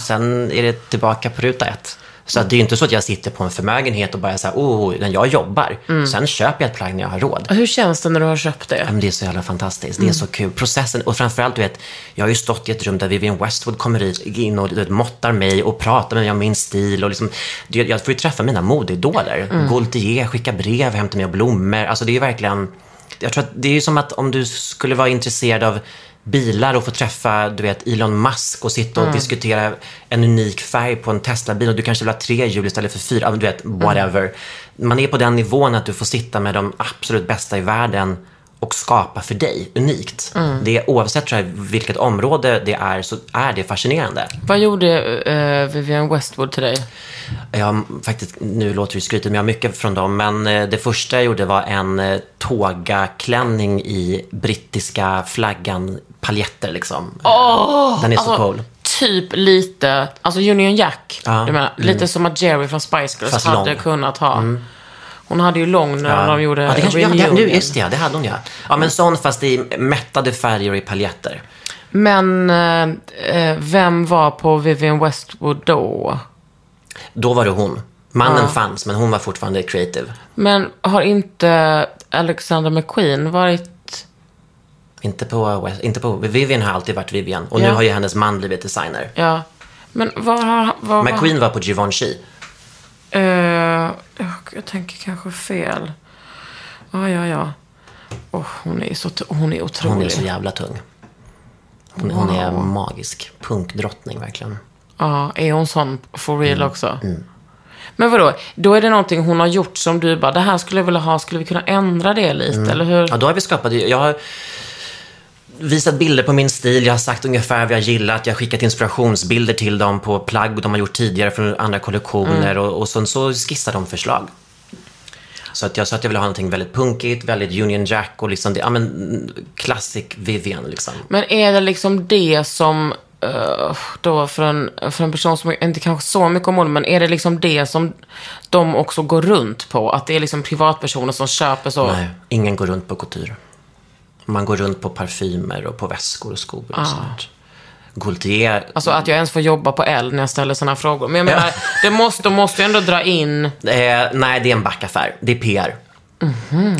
[0.07, 1.99] Sen är det tillbaka på ruta ett.
[2.27, 4.47] Så att det är inte så att jag sitter på en förmögenhet och bara så
[4.47, 5.77] här, oh, när jag jobbar.
[6.11, 7.47] Sen köper jag ett plagg när jag har råd.
[7.49, 8.87] Hur känns det när du har köpt det?
[8.91, 9.99] men det är så jävla fantastiskt.
[9.99, 10.51] Det är så kul.
[10.51, 11.79] Processen, och framförallt, du vet,
[12.15, 14.89] jag har ju stått i ett rum där Vivienne Westwood kommer in och du vet,
[14.89, 17.03] måttar mig och pratar med mig om min stil.
[17.03, 17.29] Och liksom,
[17.67, 19.47] jag får ju träffa mina modeidoler.
[19.51, 19.67] Mm.
[19.67, 21.85] Gaultier skickar brev, hämtar mig blommor.
[21.85, 22.67] Alltså det är ju verkligen...
[23.19, 25.79] Jag tror att det är som att om du skulle vara intresserad av
[26.27, 29.73] bilar och få träffa du vet, Elon Musk och sitta och diskutera
[30.09, 32.99] en unik färg på en Tesla-bil och du kanske vill ha tre hjul istället för
[32.99, 34.33] fyra, du vet, whatever.
[34.75, 38.17] Man är på den nivån att du får sitta med de absolut bästa i världen
[38.59, 40.35] och skapa för dig, unikt.
[40.63, 44.27] Det är, oavsett tror jag, vilket område det är så är det fascinerande.
[44.47, 46.75] Vad gjorde eh, Vivienne Westwood till dig?
[47.51, 50.17] Jag faktiskt, nu låter det skrytigt, men jag har mycket från dem.
[50.17, 57.11] Men eh, det första jag gjorde var en eh, togaklänning i brittiska flaggan, paljetter liksom.
[58.01, 58.61] Den är så alltså, cool.
[58.99, 61.21] Typ lite, alltså Union Jack.
[61.25, 63.81] Ja, Du menar, Lite som att Jerry från Spice Girls Fast hade lång.
[63.81, 64.43] kunnat ha.
[65.27, 67.79] Hon hade ju lång när de gjorde ja, det kanske, ja, det, nu, just det,
[67.79, 68.33] ja, det hade hon ja.
[68.69, 71.41] Ja, men sån fast i mättade färger och i paljetter.
[71.89, 72.89] Men eh,
[73.37, 76.19] eh, vem var på Vivienne Westwood då?
[77.13, 77.81] Då var det hon.
[78.11, 80.13] Mannen fanns, men hon var fortfarande creative.
[80.35, 83.69] Men har inte Alexander McQueen varit...
[85.01, 87.47] Inte på, West, inte på, Vivian har alltid varit Vivian.
[87.49, 87.73] Och nu Ja.
[87.73, 89.09] har ju hennes man blivit designer.
[89.15, 89.41] Ja.
[89.91, 90.69] Men vad har...
[90.79, 92.13] Vad, McQueen var på Givenchy.
[93.11, 93.21] Eh,
[94.53, 95.91] jag tänker kanske fel.
[96.91, 97.51] Ja, ja, ja.
[98.31, 99.95] Oh, hon, är så, hon är otrolig.
[99.95, 100.81] Hon är så jävla tung.
[101.91, 103.31] Hon, hon är magisk.
[103.41, 104.57] Punkdrottning verkligen.
[104.97, 106.99] Ja, är hon sån for real Mm, också?
[107.95, 110.79] Men vadå, då är det någonting hon har gjort som du bara, det här skulle
[110.79, 112.97] jag vilja ha, skulle vi kunna ändra det lite, eller hur?
[112.97, 113.07] Mm.
[113.09, 114.15] Ja, då har vi skapat, jag har
[115.59, 118.61] visat bilder på min stil, jag har sagt ungefär vad jag gillat, jag har skickat
[118.61, 122.63] inspirationsbilder till dem på plagg de har gjort tidigare från andra kollektioner Mm.
[122.63, 124.27] och, och sen så skissar de förslag.
[125.53, 128.29] Så att jag sa att jag ville ha någonting väldigt punkigt, väldigt Union Jack och
[128.29, 130.93] liksom det, ja men classic Vivian liksom.
[131.07, 135.79] Men är det liksom det som, eh, då för en, för en person som inte
[135.79, 137.93] kanske så mycket om mode, men är det liksom det som
[138.49, 139.89] de också går runt på?
[139.89, 141.87] Att det är liksom privatpersoner som köper så?
[141.91, 143.35] Nej, ingen går runt på couture.
[144.29, 147.27] Man går runt på parfymer och på väskor och skor och sånt.
[147.93, 151.07] Gaultier, Alltså att jag ens får jobba på L när jag ställer sådana frågor.
[151.07, 151.51] Men jag menar,
[151.81, 153.45] det måste, de måste ju ändå dra in...
[153.45, 153.51] Eh,
[154.13, 155.15] nej, det är en backaffär.
[155.19, 155.75] Det är PR.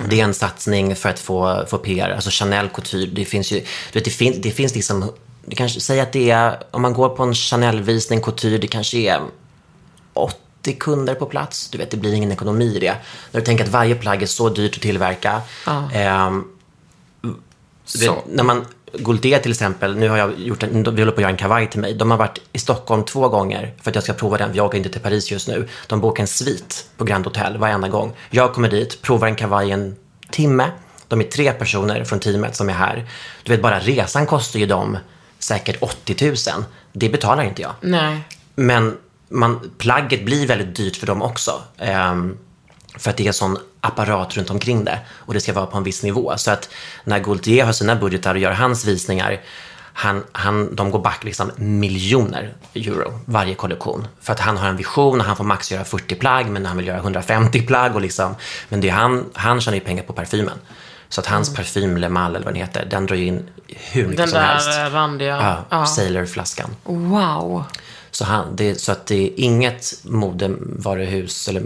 [0.10, 2.10] Det är en satsning för att få, få PR.
[2.10, 3.60] Alltså Chanel Couture, det finns ju...
[3.60, 5.12] Du vet, det, finns, det finns liksom...
[5.46, 6.60] Du kanske säger att det är...
[6.72, 9.22] Om man går på en Chanel-visning Couture, det kanske är
[10.14, 11.70] 80 kunder på plats.
[11.70, 12.96] Du vet, det blir ingen ekonomi i det.
[13.32, 15.42] När du tänker att varje plagg är så dyrt att tillverka.
[15.94, 16.57] Ehm, du
[17.96, 21.22] vet, när man, Gaultier till exempel, nu har jag gjort en, vi håller på att
[21.22, 21.94] göra en kavaj till mig.
[21.94, 24.56] De har varit i Stockholm två gånger för att jag ska prova den.
[24.56, 25.68] Jag åker inte till Paris just nu.
[25.88, 28.14] De bokar en svit på Grand Hotel varenda gång.
[28.30, 29.96] Jag kommer dit, provar en kavaj en
[30.30, 30.72] timme.
[31.08, 33.06] De är tre personer från teamet som är här.
[33.44, 34.98] Du vet, bara resan kostar ju dem
[35.40, 36.36] säkert 80 000.
[36.94, 37.72] Det betalar inte jag.
[37.82, 38.20] Nej.
[38.56, 38.98] Men
[39.30, 41.62] man, plagget blir väldigt dyrt för dem också.
[41.78, 42.38] Ehm,
[42.98, 45.00] för att det är sån apparat runt omkring det.
[45.10, 46.34] Och det ska vara på en viss nivå.
[46.38, 46.70] Så att
[47.04, 49.42] när Gaultier har sina budgetar och gör hans visningar,
[49.94, 54.08] han, han, de går back liksom miljoner euro varje kollektion.
[54.22, 56.78] För att han har en vision och han får max göra 40 plagg, men han
[56.78, 57.96] vill göra 150 plagg.
[57.96, 58.36] Och liksom,
[58.70, 60.58] men det är han, han tjänar ju pengar på parfymen.
[61.10, 64.04] Så att hans parfym, Le Mal eller vad den heter, den drar ju in hur
[64.04, 64.68] mycket Den som helst.
[64.72, 65.64] där eh, randiga...
[65.70, 66.70] Ja, Sailor-flaskan.
[66.84, 67.64] Wow.
[68.18, 71.64] Så, han, det, så att det är inget modevaruhus, eller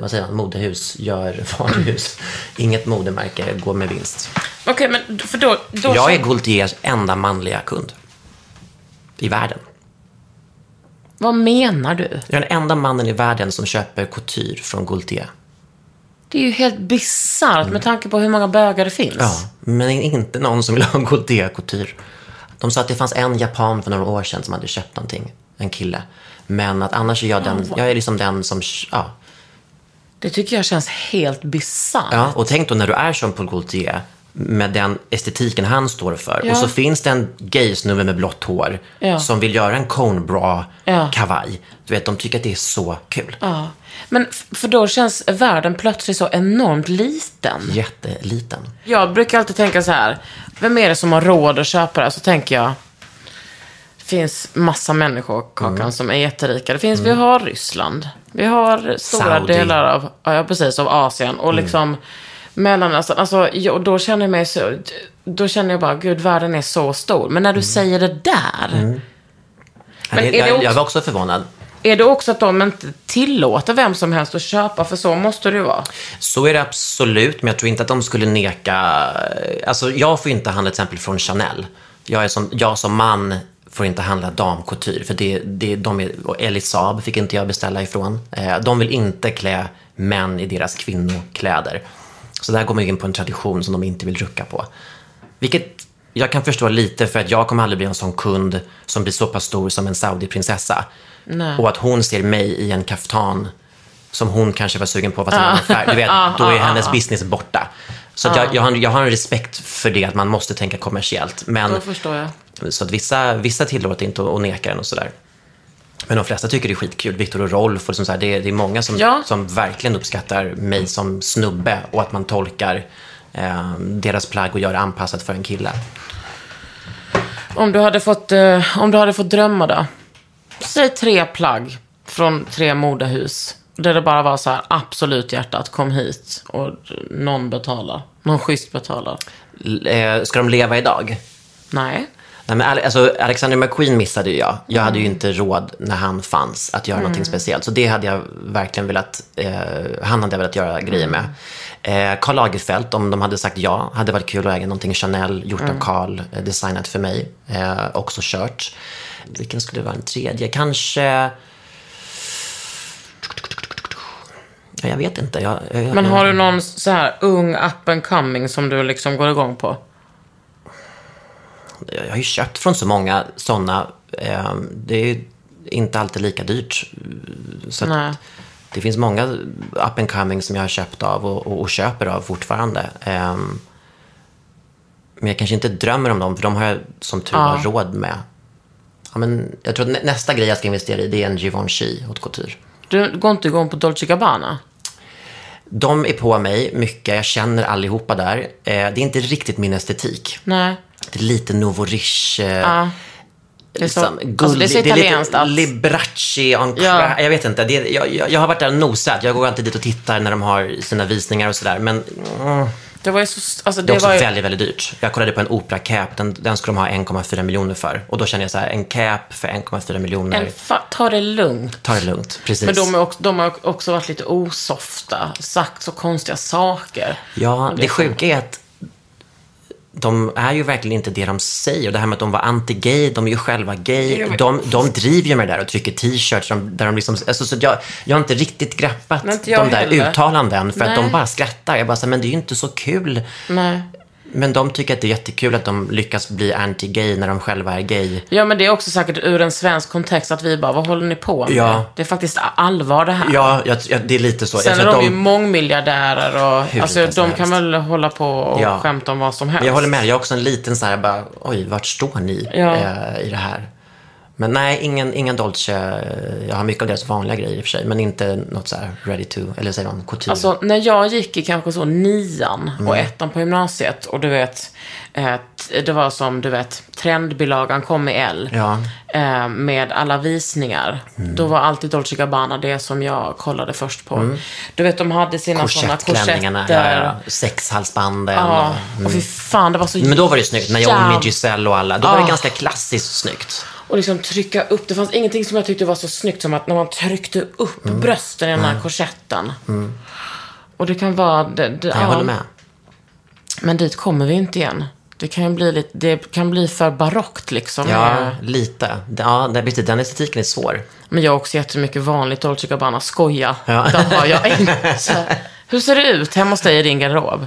[0.00, 2.18] vad säger man, modehus gör varuhus.
[2.56, 4.30] Inget modemärke går med vinst.
[4.66, 5.56] Okej, men för då...
[5.70, 7.92] då Jag är Gaultiers enda manliga kund.
[9.18, 9.58] I världen.
[11.18, 12.20] Vad menar du?
[12.26, 15.30] Jag är den enda mannen i världen som köper couture från Gaultier.
[16.28, 19.16] Det är ju helt bisarrt med tanke på hur många bögar det finns.
[19.18, 21.90] Ja, men inte någon som vill ha Gaultier couture.
[22.58, 25.32] De sa att det fanns en japan för några år sedan som hade köpt någonting.
[25.58, 26.02] En kille.
[26.46, 28.60] Men att annars är jag den, jag är liksom den som,
[28.92, 29.10] ja,
[30.18, 32.04] Det tycker jag känns helt bisarrt.
[32.12, 34.00] Ja, och tänk då när du är som Paul Gaultier
[34.32, 36.40] med den estetiken han står för.
[36.44, 36.50] Ja.
[36.50, 39.20] Och så finns det en gaysnubbe med blått hår Ja.
[39.20, 41.10] som vill göra en cone bra Ja.
[41.12, 41.60] kavaj.
[41.86, 43.36] Du vet, de tycker att det är så kul.
[43.40, 43.68] Ja.
[44.08, 47.60] Men för då känns världen plötsligt så enormt liten.
[47.72, 48.60] Jätteliten.
[48.84, 50.18] Jag brukar alltid tänka så här.
[50.60, 52.10] Vem är det som har råd att köpa det?
[52.10, 52.72] Så tänker jag.
[54.08, 55.92] Finns massa människor, Kakan, Mm.
[55.92, 56.72] som är jätterika.
[56.72, 58.08] Det finns, vi har Ryssland.
[58.32, 59.36] Vi har stora Saudi.
[59.54, 59.68] Mm.
[59.68, 61.38] delar av, ja, precis, av Asien.
[61.38, 61.96] Och liksom
[62.54, 63.18] Mellanöstern.
[63.18, 64.72] Alltså, jag, då känner jag mig så,
[65.24, 67.28] då känner jag bara, gud, världen är så stor.
[67.28, 68.68] Men när du säger det där.
[70.10, 71.42] Men jag, är det också- jag var också förvånad.
[71.82, 74.84] Är det också att de inte tillåter vem som helst att köpa?
[74.84, 75.84] För så måste det ju vara.
[76.18, 78.76] Så är det absolut, men jag tror inte att de skulle neka...
[79.66, 81.66] Alltså, jag får inte handla till exempel från Chanel.
[82.04, 83.34] Jag, är som, jag som man
[83.70, 87.82] får inte handla damcouture, för det, det, de är, och Elisab fick inte jag beställa
[87.82, 88.20] ifrån.
[88.30, 91.82] Eh, de vill inte klä män i deras kvinnokläder.
[92.40, 94.64] Så där går man in på en tradition som de inte vill rucka på.
[95.38, 99.02] Vilket jag kan förstå lite, för att jag kommer aldrig bli en sån kund som
[99.02, 100.84] blir så pass stor som en Saudi-prinsessa.
[101.58, 103.48] Och att hon ser mig i en kaftan
[104.10, 105.86] som hon kanske var sugen på, fast en annan färg.
[105.90, 107.68] Du vet, då är hennes business borta.
[108.14, 111.46] Så jag, jag, har, jag har en respekt för det, att man måste tänka kommersiellt.
[111.46, 112.28] Men, Då förstår jag.
[112.70, 115.10] Så att vissa, vissa tillåter inte att, neka den och sådär.
[116.06, 117.16] Men de flesta tycker det är skitkul.
[117.16, 119.22] Viktor och Rolf och liksom så här, det, är, det är många som, Ja.
[119.26, 122.86] som verkligen uppskattar mig som snubbe och att man tolkar
[123.32, 125.70] eh, deras plagg och gör det anpassat för en kille.
[127.54, 129.86] Om du hade fått, eh, om du hade fått drömma då?
[130.60, 133.54] Säg tre plagg från tre modehus.
[133.76, 136.44] Där det bara var så här, absolut hjärtat, kom hit.
[136.48, 136.70] Och
[137.10, 138.02] någon betalar.
[138.22, 139.18] Någon schysst betalar.
[139.64, 141.16] L- Eh, ska de leva idag?
[141.70, 142.06] Nej.
[142.48, 144.58] Nej, men alltså, Alexander McQueen missade ju jag.
[144.66, 147.64] Jag hade ju inte råd när han fanns att göra någonting speciellt.
[147.64, 149.50] Så det hade jag verkligen velat, eh,
[150.02, 151.24] han hade jag velat göra grejer med.
[151.82, 155.42] Eh, Karl Lagerfeld, om de hade sagt ja, hade varit kul att äga någonting Chanel,
[155.46, 157.32] gjort av Karl, eh, designat för mig.
[157.46, 158.74] Eh, också kört.
[159.38, 160.48] Vilken skulle vara en tredje?
[160.48, 161.30] Kanske...
[164.82, 165.40] Ja, jag vet inte.
[165.40, 169.16] Jag, jag, Men har du någon så här ung up and coming som du liksom
[169.16, 169.76] går igång på?
[171.86, 173.86] Jag har ju köpt från så många sådana.
[174.12, 175.20] Eh, det är
[175.64, 176.90] inte alltid lika dyrt.
[177.68, 177.86] Så
[178.74, 179.24] det finns många
[179.72, 182.90] up and coming som jag har köpt av och, och, och köper av fortfarande.
[183.00, 183.36] Eh,
[185.20, 187.94] men jag kanske inte drömmer om dem, för de har jag som tur var råd
[187.94, 188.14] med.
[189.12, 191.36] Ja, men jag tror att nä- nästa grej jag ska investera i, det är en
[191.36, 192.52] Givenchy haute couture.
[192.88, 194.58] Du går inte igång på Dolce Gabbana?
[195.64, 198.38] De är på mig mycket, jag känner allihopa där.
[198.38, 200.38] Eh, det är inte riktigt min estetik.
[200.44, 200.76] Nej.
[201.12, 202.40] Det är lite Nouveau Riche.
[202.44, 202.90] Eh, Ja.
[203.72, 204.86] Det är så, liksom, alltså det är så gullig.
[204.86, 205.48] italienskt lite att...
[205.48, 207.20] Liberace on Ja.
[207.20, 207.64] Jag vet inte.
[207.64, 209.22] Det är, jag, jag, jag har varit där och nosat.
[209.22, 211.78] Jag går alltid dit och tittar när de har sina visningar och sådär.
[211.78, 212.04] Men
[212.40, 212.66] mm,
[213.02, 213.40] Det var ju så...
[213.64, 214.20] Alltså det det är också var ju...
[214.20, 214.92] väldigt, väldigt dyrt.
[215.00, 216.16] Jag kollade på en opera-cap.
[216.16, 218.04] Den, den skulle de ha 1,4 miljoner för.
[218.08, 220.48] Och då känner jag så här, en cap för 1,4 miljoner.
[220.68, 221.82] Fa- ta det lugnt.
[221.82, 222.40] Ta det lugnt.
[222.44, 222.66] Precis.
[222.66, 227.18] Men de, är också, de har också varit lite osofta, sagt så konstiga saker.
[227.34, 228.60] Ja, det det- sjuka är att
[230.00, 231.86] de är ju verkligen inte det de säger.
[231.86, 234.26] Och det här med att de var anti-gay, de är ju själva gay.
[234.38, 237.16] De, de driver ju med det där och trycker t-shirts där de, de liksom...
[237.26, 240.10] Alltså, så jag, jag har inte riktigt greppat de inte jag där heller.
[240.10, 241.12] uttalanden för att de Nej.
[241.12, 241.76] bara skrattar.
[241.76, 243.22] Jag bara så här, men det är ju inte så kul.
[243.48, 243.82] Nej.
[244.32, 247.74] Men de tycker att det är jättekul att de lyckas bli anti-gay när de själva
[247.74, 248.20] är gay.
[248.28, 251.06] Ja, men det är också säkert ur en svensk kontext att vi bara, vad håller
[251.06, 251.54] ni på med?
[251.56, 251.84] Ja.
[251.96, 253.26] Det är faktiskt allvar det här.
[253.32, 254.58] Ja, jag, jag, det är lite så.
[254.58, 257.52] Sen är de att ju mångmiljardärer och Hur alltså, de kan helst.
[257.52, 258.78] väl hålla på och Ja.
[258.78, 259.60] skämta om vad som helst.
[259.60, 260.00] Men jag håller med.
[260.00, 262.74] Jag är också en liten så här, bara, oj, vart står ni Ja.
[262.76, 263.68] eh, i det här?
[264.40, 265.72] Men nej, ingen, ingen Dolce.
[266.48, 268.76] Jag har mycket av deras vanliga grejer i och för sig, men inte något så
[268.76, 270.30] här ready to, eller säger man, couture.
[270.32, 272.88] Alltså, när jag gick i kanske så nian Mm.
[272.88, 274.77] och ettan på gymnasiet och du vet, eh,
[275.84, 278.50] det var som, du vet, trendbilagan kom i L.
[278.52, 278.78] Ja.
[279.14, 281.00] Eh, med alla visningar.
[281.18, 281.34] Mm.
[281.34, 284.36] Då var alltid Dolce Gabbana det som jag kollade först på.
[284.74, 286.64] Du vet, de hade sina sådana korsetter.
[286.68, 287.14] ja, ja.
[287.26, 288.34] sexhalsbanden.
[288.34, 290.90] Ja, och- och fy fan, det var så Men då var det snyggt, när jag
[290.90, 291.98] och jäv- med Giselle och alla.
[291.98, 293.66] Då var det ganska klassiskt snyggt.
[293.88, 294.88] Och liksom trycka upp.
[294.88, 297.84] Det fanns ingenting som jag tyckte var så snyggt som att när man tryckte upp
[297.86, 298.00] Mm.
[298.00, 299.52] brösten i den här korsetten.
[300.76, 301.44] Och det kan vara...
[301.44, 302.06] Det, det, Ja, jag ja.
[302.06, 302.36] håller med.
[303.60, 304.84] Men dit kommer vi inte igen.
[305.16, 307.88] Det kan ju bli lite, det kan bli för barockt liksom.
[307.88, 308.96] Ja, Eh, lite.
[309.18, 310.82] Ja, precis, den estetiken är svår.
[311.08, 313.00] Men jag har också jättemycket vanligt Dolce Gabbana.
[313.00, 313.56] Skoja.
[313.66, 313.86] Ja.
[314.12, 314.96] Har jag inte.
[315.68, 317.46] Hur ser det ut hemma hos dig i din garderob?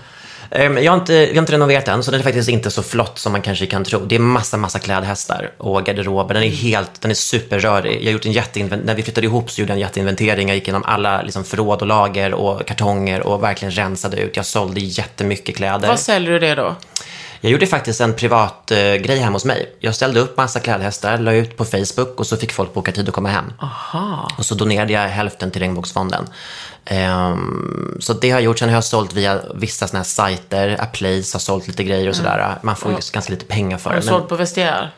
[0.51, 2.83] Ehm, Jag har, inte, vi har inte renoverat den, så den är faktiskt inte så
[2.83, 3.99] flott som man kanske kan tro.
[4.05, 6.33] Det är massa, massa klädhästar och garderoben.
[6.33, 8.03] Den är helt, den är superrörig.
[8.03, 10.47] Jag gjort en jätteinvent- när vi flyttade ihop så gjorde jag en jätteinventering.
[10.47, 14.35] Jag gick igenom alla liksom, förråd och lager och kartonger och verkligen rensade ut.
[14.35, 15.87] Jag sålde jättemycket kläder.
[15.87, 16.75] Vad säljer du det då?
[17.43, 19.69] Jag gjorde faktiskt en privat eh, grej hemma hos mig.
[19.79, 23.07] Jag ställde upp massa klädhästar, la ut på Facebook och så fick folk boka tid
[23.09, 23.53] att komma hem.
[23.61, 24.31] Aha.
[24.37, 26.27] Och så donerade jag hälften till Regnbågsfonden.
[26.85, 28.59] Ehm, så det har jag gjort.
[28.59, 30.77] Sen har jag sålt via vissa såna här sajter.
[30.81, 32.55] Aplace har sålt lite grejer och sådär.
[32.61, 34.05] Man får ju ganska lite pengar för Har du det.
[34.11, 34.91] Men, sålt på vestiär?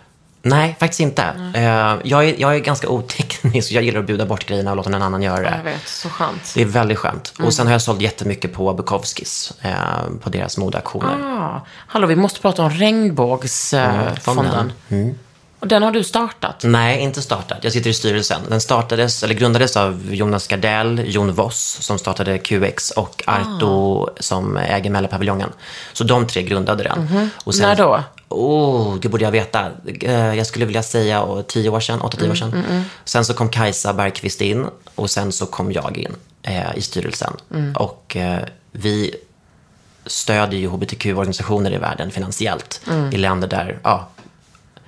[0.45, 1.21] nej, faktiskt inte.
[1.53, 3.71] Ehm, jag, är, jag är ganska oteknisk.
[3.71, 5.61] Jag gillar att bjuda bort grejerna och låta någon annan göra Jag det.
[5.63, 6.51] vet, så skönt.
[6.55, 7.33] Det är väldigt skönt.
[7.37, 7.47] Mm.
[7.47, 9.53] Och sen har jag sålt jättemycket på Bukowskis.
[9.61, 11.17] ehm, på deras modeaktioner.
[11.23, 14.15] Ah, hallå, vi måste prata om regnbågsfonden.
[14.21, 14.71] fonden.
[14.89, 15.15] Mm.
[15.63, 16.63] Och den har du startat?
[16.63, 17.57] Nej, inte startat.
[17.61, 18.41] Jag sitter i styrelsen.
[18.49, 24.57] Den startades, eller grundades av Jonas Gardell, Jon Voss som startade QX och Arto som
[24.57, 25.49] äger Mälarpaviljongen.
[25.93, 27.29] Så de tre grundade den.
[27.43, 28.03] Och När då?
[28.29, 29.65] Oh, det borde jag veta.
[30.01, 32.85] Eh, Jag skulle vilja säga åh, tio år sedan, åtta, tio år sedan.
[33.05, 37.33] Sen så kom Kajsa Bergqvist in och sen så kom jag in eh, i styrelsen.
[37.75, 38.39] Och eh,
[38.71, 39.15] vi
[40.05, 44.07] stödjer ju hbtq-organisationer i världen finansiellt i länder där ja,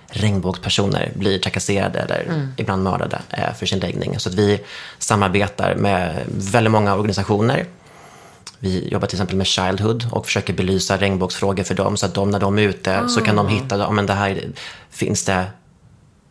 [0.08, 4.20] regnbågspersoner blir trakasserade eller ibland mördade eh, för sin läggning.
[4.20, 4.62] Så att vi
[5.00, 7.66] samarbetar med väldigt många organisationer.
[8.60, 12.32] Vi jobbar till exempel med Childhood och försöker belysa regnbågsfrågor för dem så att de
[12.32, 14.48] när de är ute så kan de hitta, ja men det här
[14.90, 15.46] finns det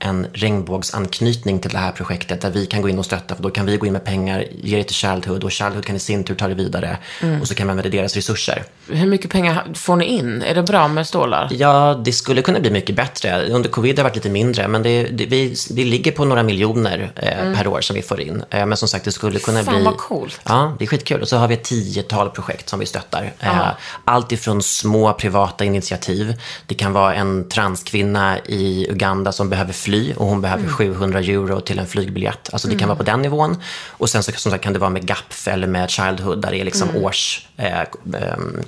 [0.04, 3.50] en regnbågsanknytning till det här projektet där vi kan gå in och stötta, för då
[3.50, 6.24] kan vi gå in med pengar, ge det till Childhood och Childhood kan i sin
[6.24, 6.98] tur ta det vidare
[7.40, 8.62] och så kan man använda deras resurser.
[8.88, 10.42] Hur mycket pengar får ni in?
[10.42, 11.48] Är det bra med stålar?
[11.52, 13.48] Ja, det skulle kunna bli mycket bättre.
[13.48, 16.42] Under covid har det varit lite mindre, men det, det, vi, vi ligger på några
[16.42, 18.44] miljoner eh, per år som vi får in.
[18.50, 19.64] Eh, men som sagt, det skulle kunna Mm.
[19.72, 19.84] Fan, bli...
[19.84, 20.40] vad coolt.
[20.44, 21.22] Ja, det är skitkul.
[21.22, 23.32] Och så har vi ett tiotal projekt som vi stöttar.
[23.40, 23.68] Eh,
[24.04, 26.34] allt ifrån små privata initiativ.
[26.66, 30.74] Det kan vara en transkvinna i Uganda som behöver fly och hon behöver Mm.
[30.74, 32.48] 700 euro till en flygbiljett.
[32.52, 33.56] Alltså det kan vara på den nivån.
[33.90, 36.60] Och sen så som sagt, kan det vara med GAPF eller med Childhood där det
[36.60, 37.04] är liksom Mm.
[37.04, 38.62] års eh, ehm,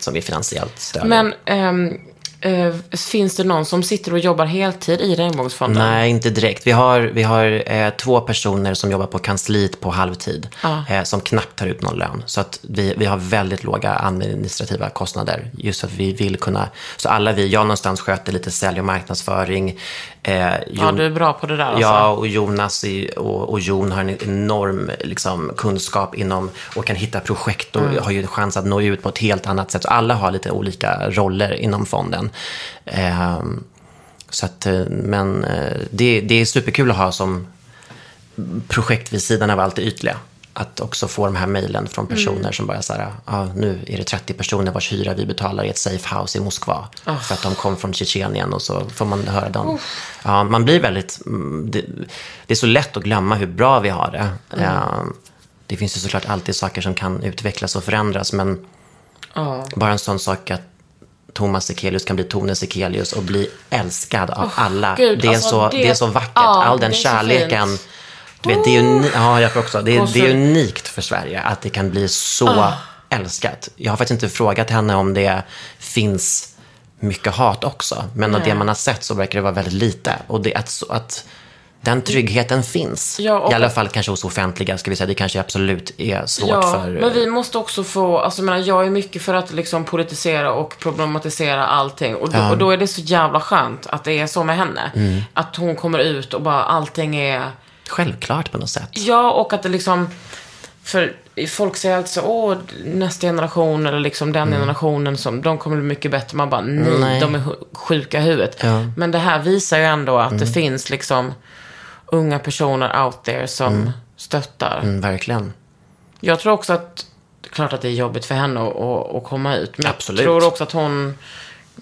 [0.00, 1.08] som vi finansiellt stödjer.
[1.08, 1.98] Men ehm,
[2.40, 5.82] eh, finns det någon som sitter och jobbar heltid i Regnbågsfonden?
[5.82, 6.66] Nej, inte direkt.
[6.66, 10.48] Vi har, vi har eh, två personer som jobbar på kansliet på halvtid,
[10.90, 12.22] eh, som knappt tar ut någon lön.
[12.26, 16.68] Så att vi, vi har väldigt låga administrativa kostnader, just för att vi vill kunna...
[16.96, 19.78] Så alla vi, jag någonstans sköter lite sälj och marknadsföring.
[20.24, 21.80] Eh, Ja, Jon- du är bra på det där alltså.
[21.80, 26.96] Ja, och Jonas i, och, och Jon har en enorm liksom, kunskap inom och kan
[26.96, 29.82] hitta projekt och har ju chans att nå ut på ett helt annat sätt.
[29.82, 32.30] Så alla har lite olika roller inom fonden.
[32.84, 33.64] Ehm,
[34.30, 37.46] så att, eh, men eh, det, det är superkul att ha som
[38.68, 40.16] projekt vid sidan av allt det ytliga.
[40.54, 43.96] Att också få de här mejlen från personer som bara så här, ah, nu är
[43.98, 46.88] det 30 personer vars hyra vi betalar i ett safe house i Moskva.
[47.04, 49.78] För att de kom från Tjetjenien och så får man höra dem.
[50.24, 51.84] Ja, man blir väldigt, mm, det,
[52.46, 54.58] det är så lätt att glömma hur bra vi har det.
[54.62, 55.02] Eh,
[55.66, 58.66] det finns ju såklart alltid saker som kan utvecklas och förändras, men
[59.76, 60.62] bara en sån sak att
[61.32, 64.94] Thomas Sekelius kan bli Tone Sekelius och bli älskad av alla.
[64.98, 65.88] gud, det, är alltså, så, det- det...
[65.88, 66.30] är så vackert.
[66.34, 67.68] ja, All den så kärleken.
[67.68, 67.88] fint.
[68.42, 69.82] Du vet, det är, uni- ja, jag också.
[69.82, 72.72] Det, är, så- det är unikt för Sverige att det kan bli så Ah.
[73.08, 73.68] älskat.
[73.76, 75.42] Jag har faktiskt inte frågat henne om det
[75.78, 76.48] finns
[77.00, 78.04] mycket hat också.
[78.16, 80.14] Men av det man har sett så verkar det vara väldigt lite.
[80.26, 81.24] Och det, att, att
[81.80, 83.20] den tryggheten finns.
[83.20, 85.06] Ja, och- I alla fall kanske hos offentliga, ska vi säga.
[85.06, 86.90] Det kanske absolut är svårt Ja, för...
[87.00, 90.52] men vi måste också få, alltså jag, menar, jag är mycket för att liksom politisera
[90.52, 92.14] och problematisera allting.
[92.16, 94.90] Och då, och då är det så jävla skönt att det är så med henne.
[94.94, 95.20] Mm.
[95.34, 97.50] Att hon kommer ut och bara allting är,
[97.88, 98.88] Självklart på något sätt.
[98.92, 100.08] ja och att det liksom,
[100.82, 101.16] för
[101.48, 105.84] folk säger alltid så, åh, nästa generation eller liksom den generationen, som, de kommer bli
[105.84, 106.36] mycket bättre.
[106.36, 107.00] Man bara, nej, Mm.
[107.00, 107.20] Nej.
[107.20, 108.56] de är sjuka i huvudet.
[108.62, 108.84] Ja.
[108.96, 111.32] Men det här visar ju ändå att det finns liksom
[112.06, 114.80] unga personer out there som stöttar.
[114.82, 115.52] Mm, verkligen.
[116.20, 117.06] Jag tror också att,
[117.50, 119.78] klart att det är jobbigt för henne att, att, att komma ut.
[119.78, 120.20] Men Absolut.
[120.20, 121.18] jag tror också att hon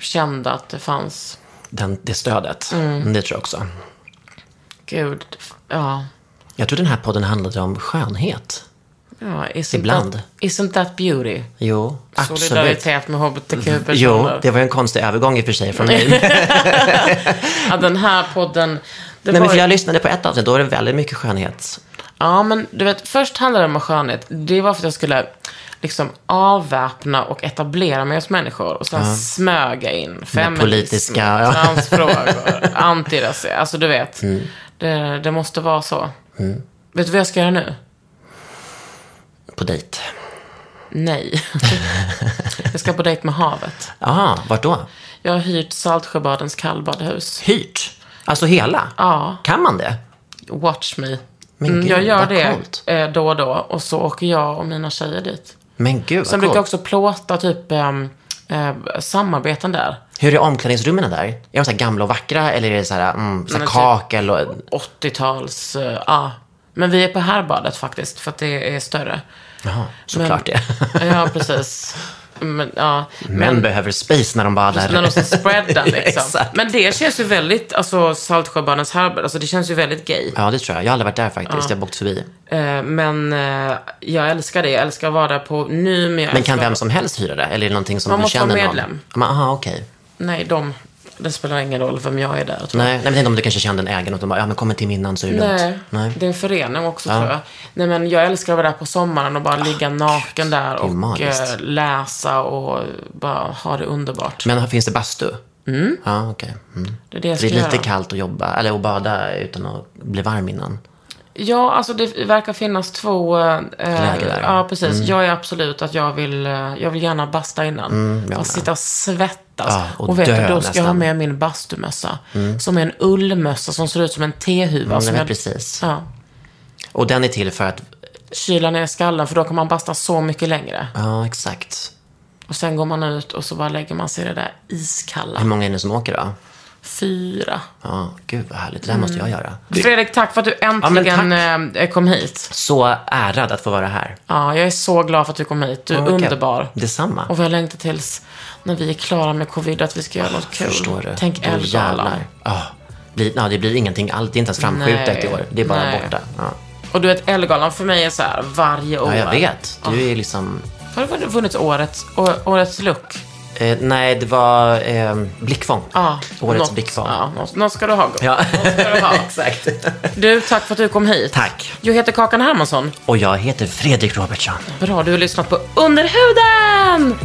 [0.00, 1.38] kände att det fanns,
[1.70, 2.72] Den, det stödet.
[2.74, 3.12] Mm.
[3.12, 3.66] Det tror jag också.
[4.86, 5.24] gud,
[5.70, 6.04] ja.
[6.56, 8.64] Jag tror den här podden handlade om skönhet.
[9.18, 10.12] ja isn't Ibland.
[10.12, 11.42] That, isn't that beauty?
[11.58, 12.40] Jo, absolut.
[12.42, 13.94] Solidaritet med hbtq-personer.
[13.94, 16.20] Jo, det var en konstig övergång i och för sig från mig.
[17.70, 18.78] ja, den här podden,
[19.22, 21.80] Nej, men för jag lyssnade på ett avsnitt, då var det väldigt mycket skönhet.
[22.18, 24.26] Ja, men du vet, först handlade det om skönhet.
[24.28, 25.26] Det var för att jag skulle
[25.80, 28.74] liksom avväpna och etablera mig hos människor.
[28.74, 31.40] Och sen smög jag in feminism, politiska, ja.
[31.40, 31.52] Mm.
[31.52, 33.48] transfrågor, antirasism.
[33.58, 34.22] Alltså du vet,
[34.80, 36.08] det, det måste vara så.
[36.92, 37.74] Vet du vad jag ska göra nu?
[39.56, 39.98] På dejt.
[40.90, 41.42] Nej.
[42.72, 43.90] jag ska på dejt med havet.
[43.98, 44.78] Jaha, vart då?
[45.22, 47.40] Jag har hyrt Saltsjöbadens kallbadhus.
[47.40, 47.96] Hyrt?
[48.24, 48.88] Alltså hela?
[48.96, 49.36] Ja.
[49.44, 49.94] Kan man det?
[50.48, 51.18] Watch me.
[51.58, 52.82] Men Mm, gud, jag gör vad det coolt.
[52.86, 53.46] eh, då och då.
[53.68, 55.56] Och så åker jag och mina tjejer dit.
[55.76, 58.10] Men gud, Sen vad brukar jag också plåta typ ähm,
[58.48, 59.96] äh, samarbeten där.
[60.22, 61.24] Hur är omklädningsrummen där?
[61.24, 63.68] Är de så gamla och vackra eller är det så här, mm, så här Men
[63.68, 64.38] typ- kakel och...
[64.70, 66.32] 80-tals, äh, ja.
[66.74, 69.20] Men vi är på härbadet faktiskt, för att det är större.
[69.64, 70.60] Jaha, såklart det.
[71.06, 71.96] Ja, precis.
[72.40, 73.04] Men, ja.
[73.28, 74.88] Män behöver space när de badar.
[74.92, 76.02] När de ska spreada liksom.
[76.22, 76.56] Exakt.
[76.56, 80.32] Men det känns ju väldigt, alltså Saltsjöbadens härbad, alltså det känns ju väldigt gay.
[80.36, 80.84] Ja, det tror jag.
[80.84, 81.70] Jag har aldrig varit där faktiskt.
[81.70, 82.24] Jag har åkt förbi.
[82.46, 84.70] Eh, men eh, jag älskar det.
[84.70, 86.56] Jag älskar att vara där på nu, men Men kan älskar...
[86.56, 87.44] vem som helst hyra det?
[87.44, 88.76] Eller är det någonting som Man du måste känner vara någon?
[88.76, 89.00] medlem.
[89.14, 89.84] Men, aha, okej.
[90.20, 90.74] Nej, de...
[91.18, 92.56] Det spelar ingen roll vem jag är där.
[92.56, 92.76] Tror jag.
[92.84, 94.56] Nej, nej, men tänk om du kanske kände en ägare och de bara, ja men
[94.56, 95.82] kom till minnan så är det Nej, lugnt.
[95.90, 96.12] Nej.
[96.16, 97.38] det är en förening också tror jag.
[97.74, 100.90] Nej, men jag älskar att vara där på sommaren och bara ligga naken där och
[100.90, 101.40] magiskt.
[101.54, 104.46] eh, läsa och bara ha det underbart.
[104.46, 105.30] Men finns det bastu?
[105.66, 105.96] Mm.
[106.04, 106.54] Ja, okej.
[106.76, 106.94] Mm.
[107.08, 107.82] Det är det jag Det ska är lite göra.
[107.82, 110.78] kallt att jobba, eller att bada utan att bli varm innan.
[111.34, 113.38] Ja, alltså det verkar finnas två...
[113.38, 114.40] Eh, Läger där.
[114.42, 115.00] Ja, precis.
[115.00, 117.92] Jag är absolut att jag vill, eh, jag vill gärna basta innan.
[117.92, 118.78] Mm, och sitta och
[119.62, 119.74] svettas.
[119.98, 122.18] Ja, och och vet du, då ska jag ha med min bastumössa.
[122.58, 124.90] Som är en ullmössa som ser ut som en tehuva.
[124.90, 125.78] Mm, som jag, precis.
[125.82, 126.02] Ja,
[126.92, 127.82] Och den är till för att,
[128.32, 130.86] kyla ner skallen, för då kan man basta så mycket längre.
[130.94, 131.92] ja exakt.
[132.48, 135.38] Och sen går man ut och så bara lägger man sig i det där iskalla.
[135.40, 136.28] Hur många är det som åker då?
[136.82, 137.60] Fyra.
[137.82, 138.82] Ja, gud vad härligt.
[138.82, 139.52] Det här måste jag göra.
[139.70, 141.32] Fredrik, tack för att du äntligen
[141.76, 142.38] eh, kom hit.
[142.52, 144.16] Så ärad att få vara här.
[144.26, 145.86] Ja, jag är så glad för att du kom hit.
[145.86, 146.14] Du är Ja, okej.
[146.14, 146.68] underbar.
[146.72, 147.24] Detsamma.
[147.28, 148.22] Och vi har längtat tills
[148.62, 150.66] när vi är klara med covid att vi ska göra något kul.
[150.66, 151.08] Förstår du?
[151.16, 151.46] Tänk.
[152.44, 152.62] Ja,
[153.14, 154.32] blir, ja, det blir ingenting allt.
[154.32, 155.44] Det är inte ens framskjutet Nej, i år.
[155.50, 156.00] Det är bara nej.
[156.02, 156.18] borta.
[156.36, 156.44] Ja.
[156.92, 159.14] Och du vet, Ellegalan för mig är så här varje år.
[159.14, 159.80] ja, jag vet.
[159.90, 160.60] Du är liksom...
[160.94, 162.06] Har du vunnit årets,
[162.44, 163.18] årets look?
[163.60, 165.82] Eh, nej, det var eh, blickfång.
[165.92, 166.20] Ja.
[166.40, 167.06] Årets något, blickfång.
[167.08, 168.10] Ja, något, något ska du ha.
[168.20, 168.38] Ja,
[168.74, 169.14] ska du ha.
[169.26, 169.68] exakt.
[170.14, 171.32] Du, tack för att du kom hit.
[171.32, 171.72] Tack.
[171.80, 172.92] Jag heter Kakan Hermansson.
[173.06, 174.54] Och jag heter Fredrik Robertsson.
[174.78, 177.18] Bra, du har lyssnat på Underhuden!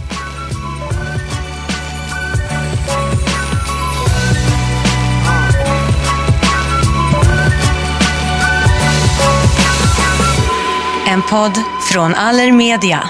[11.08, 11.60] En podd
[11.92, 13.10] från Allermedia.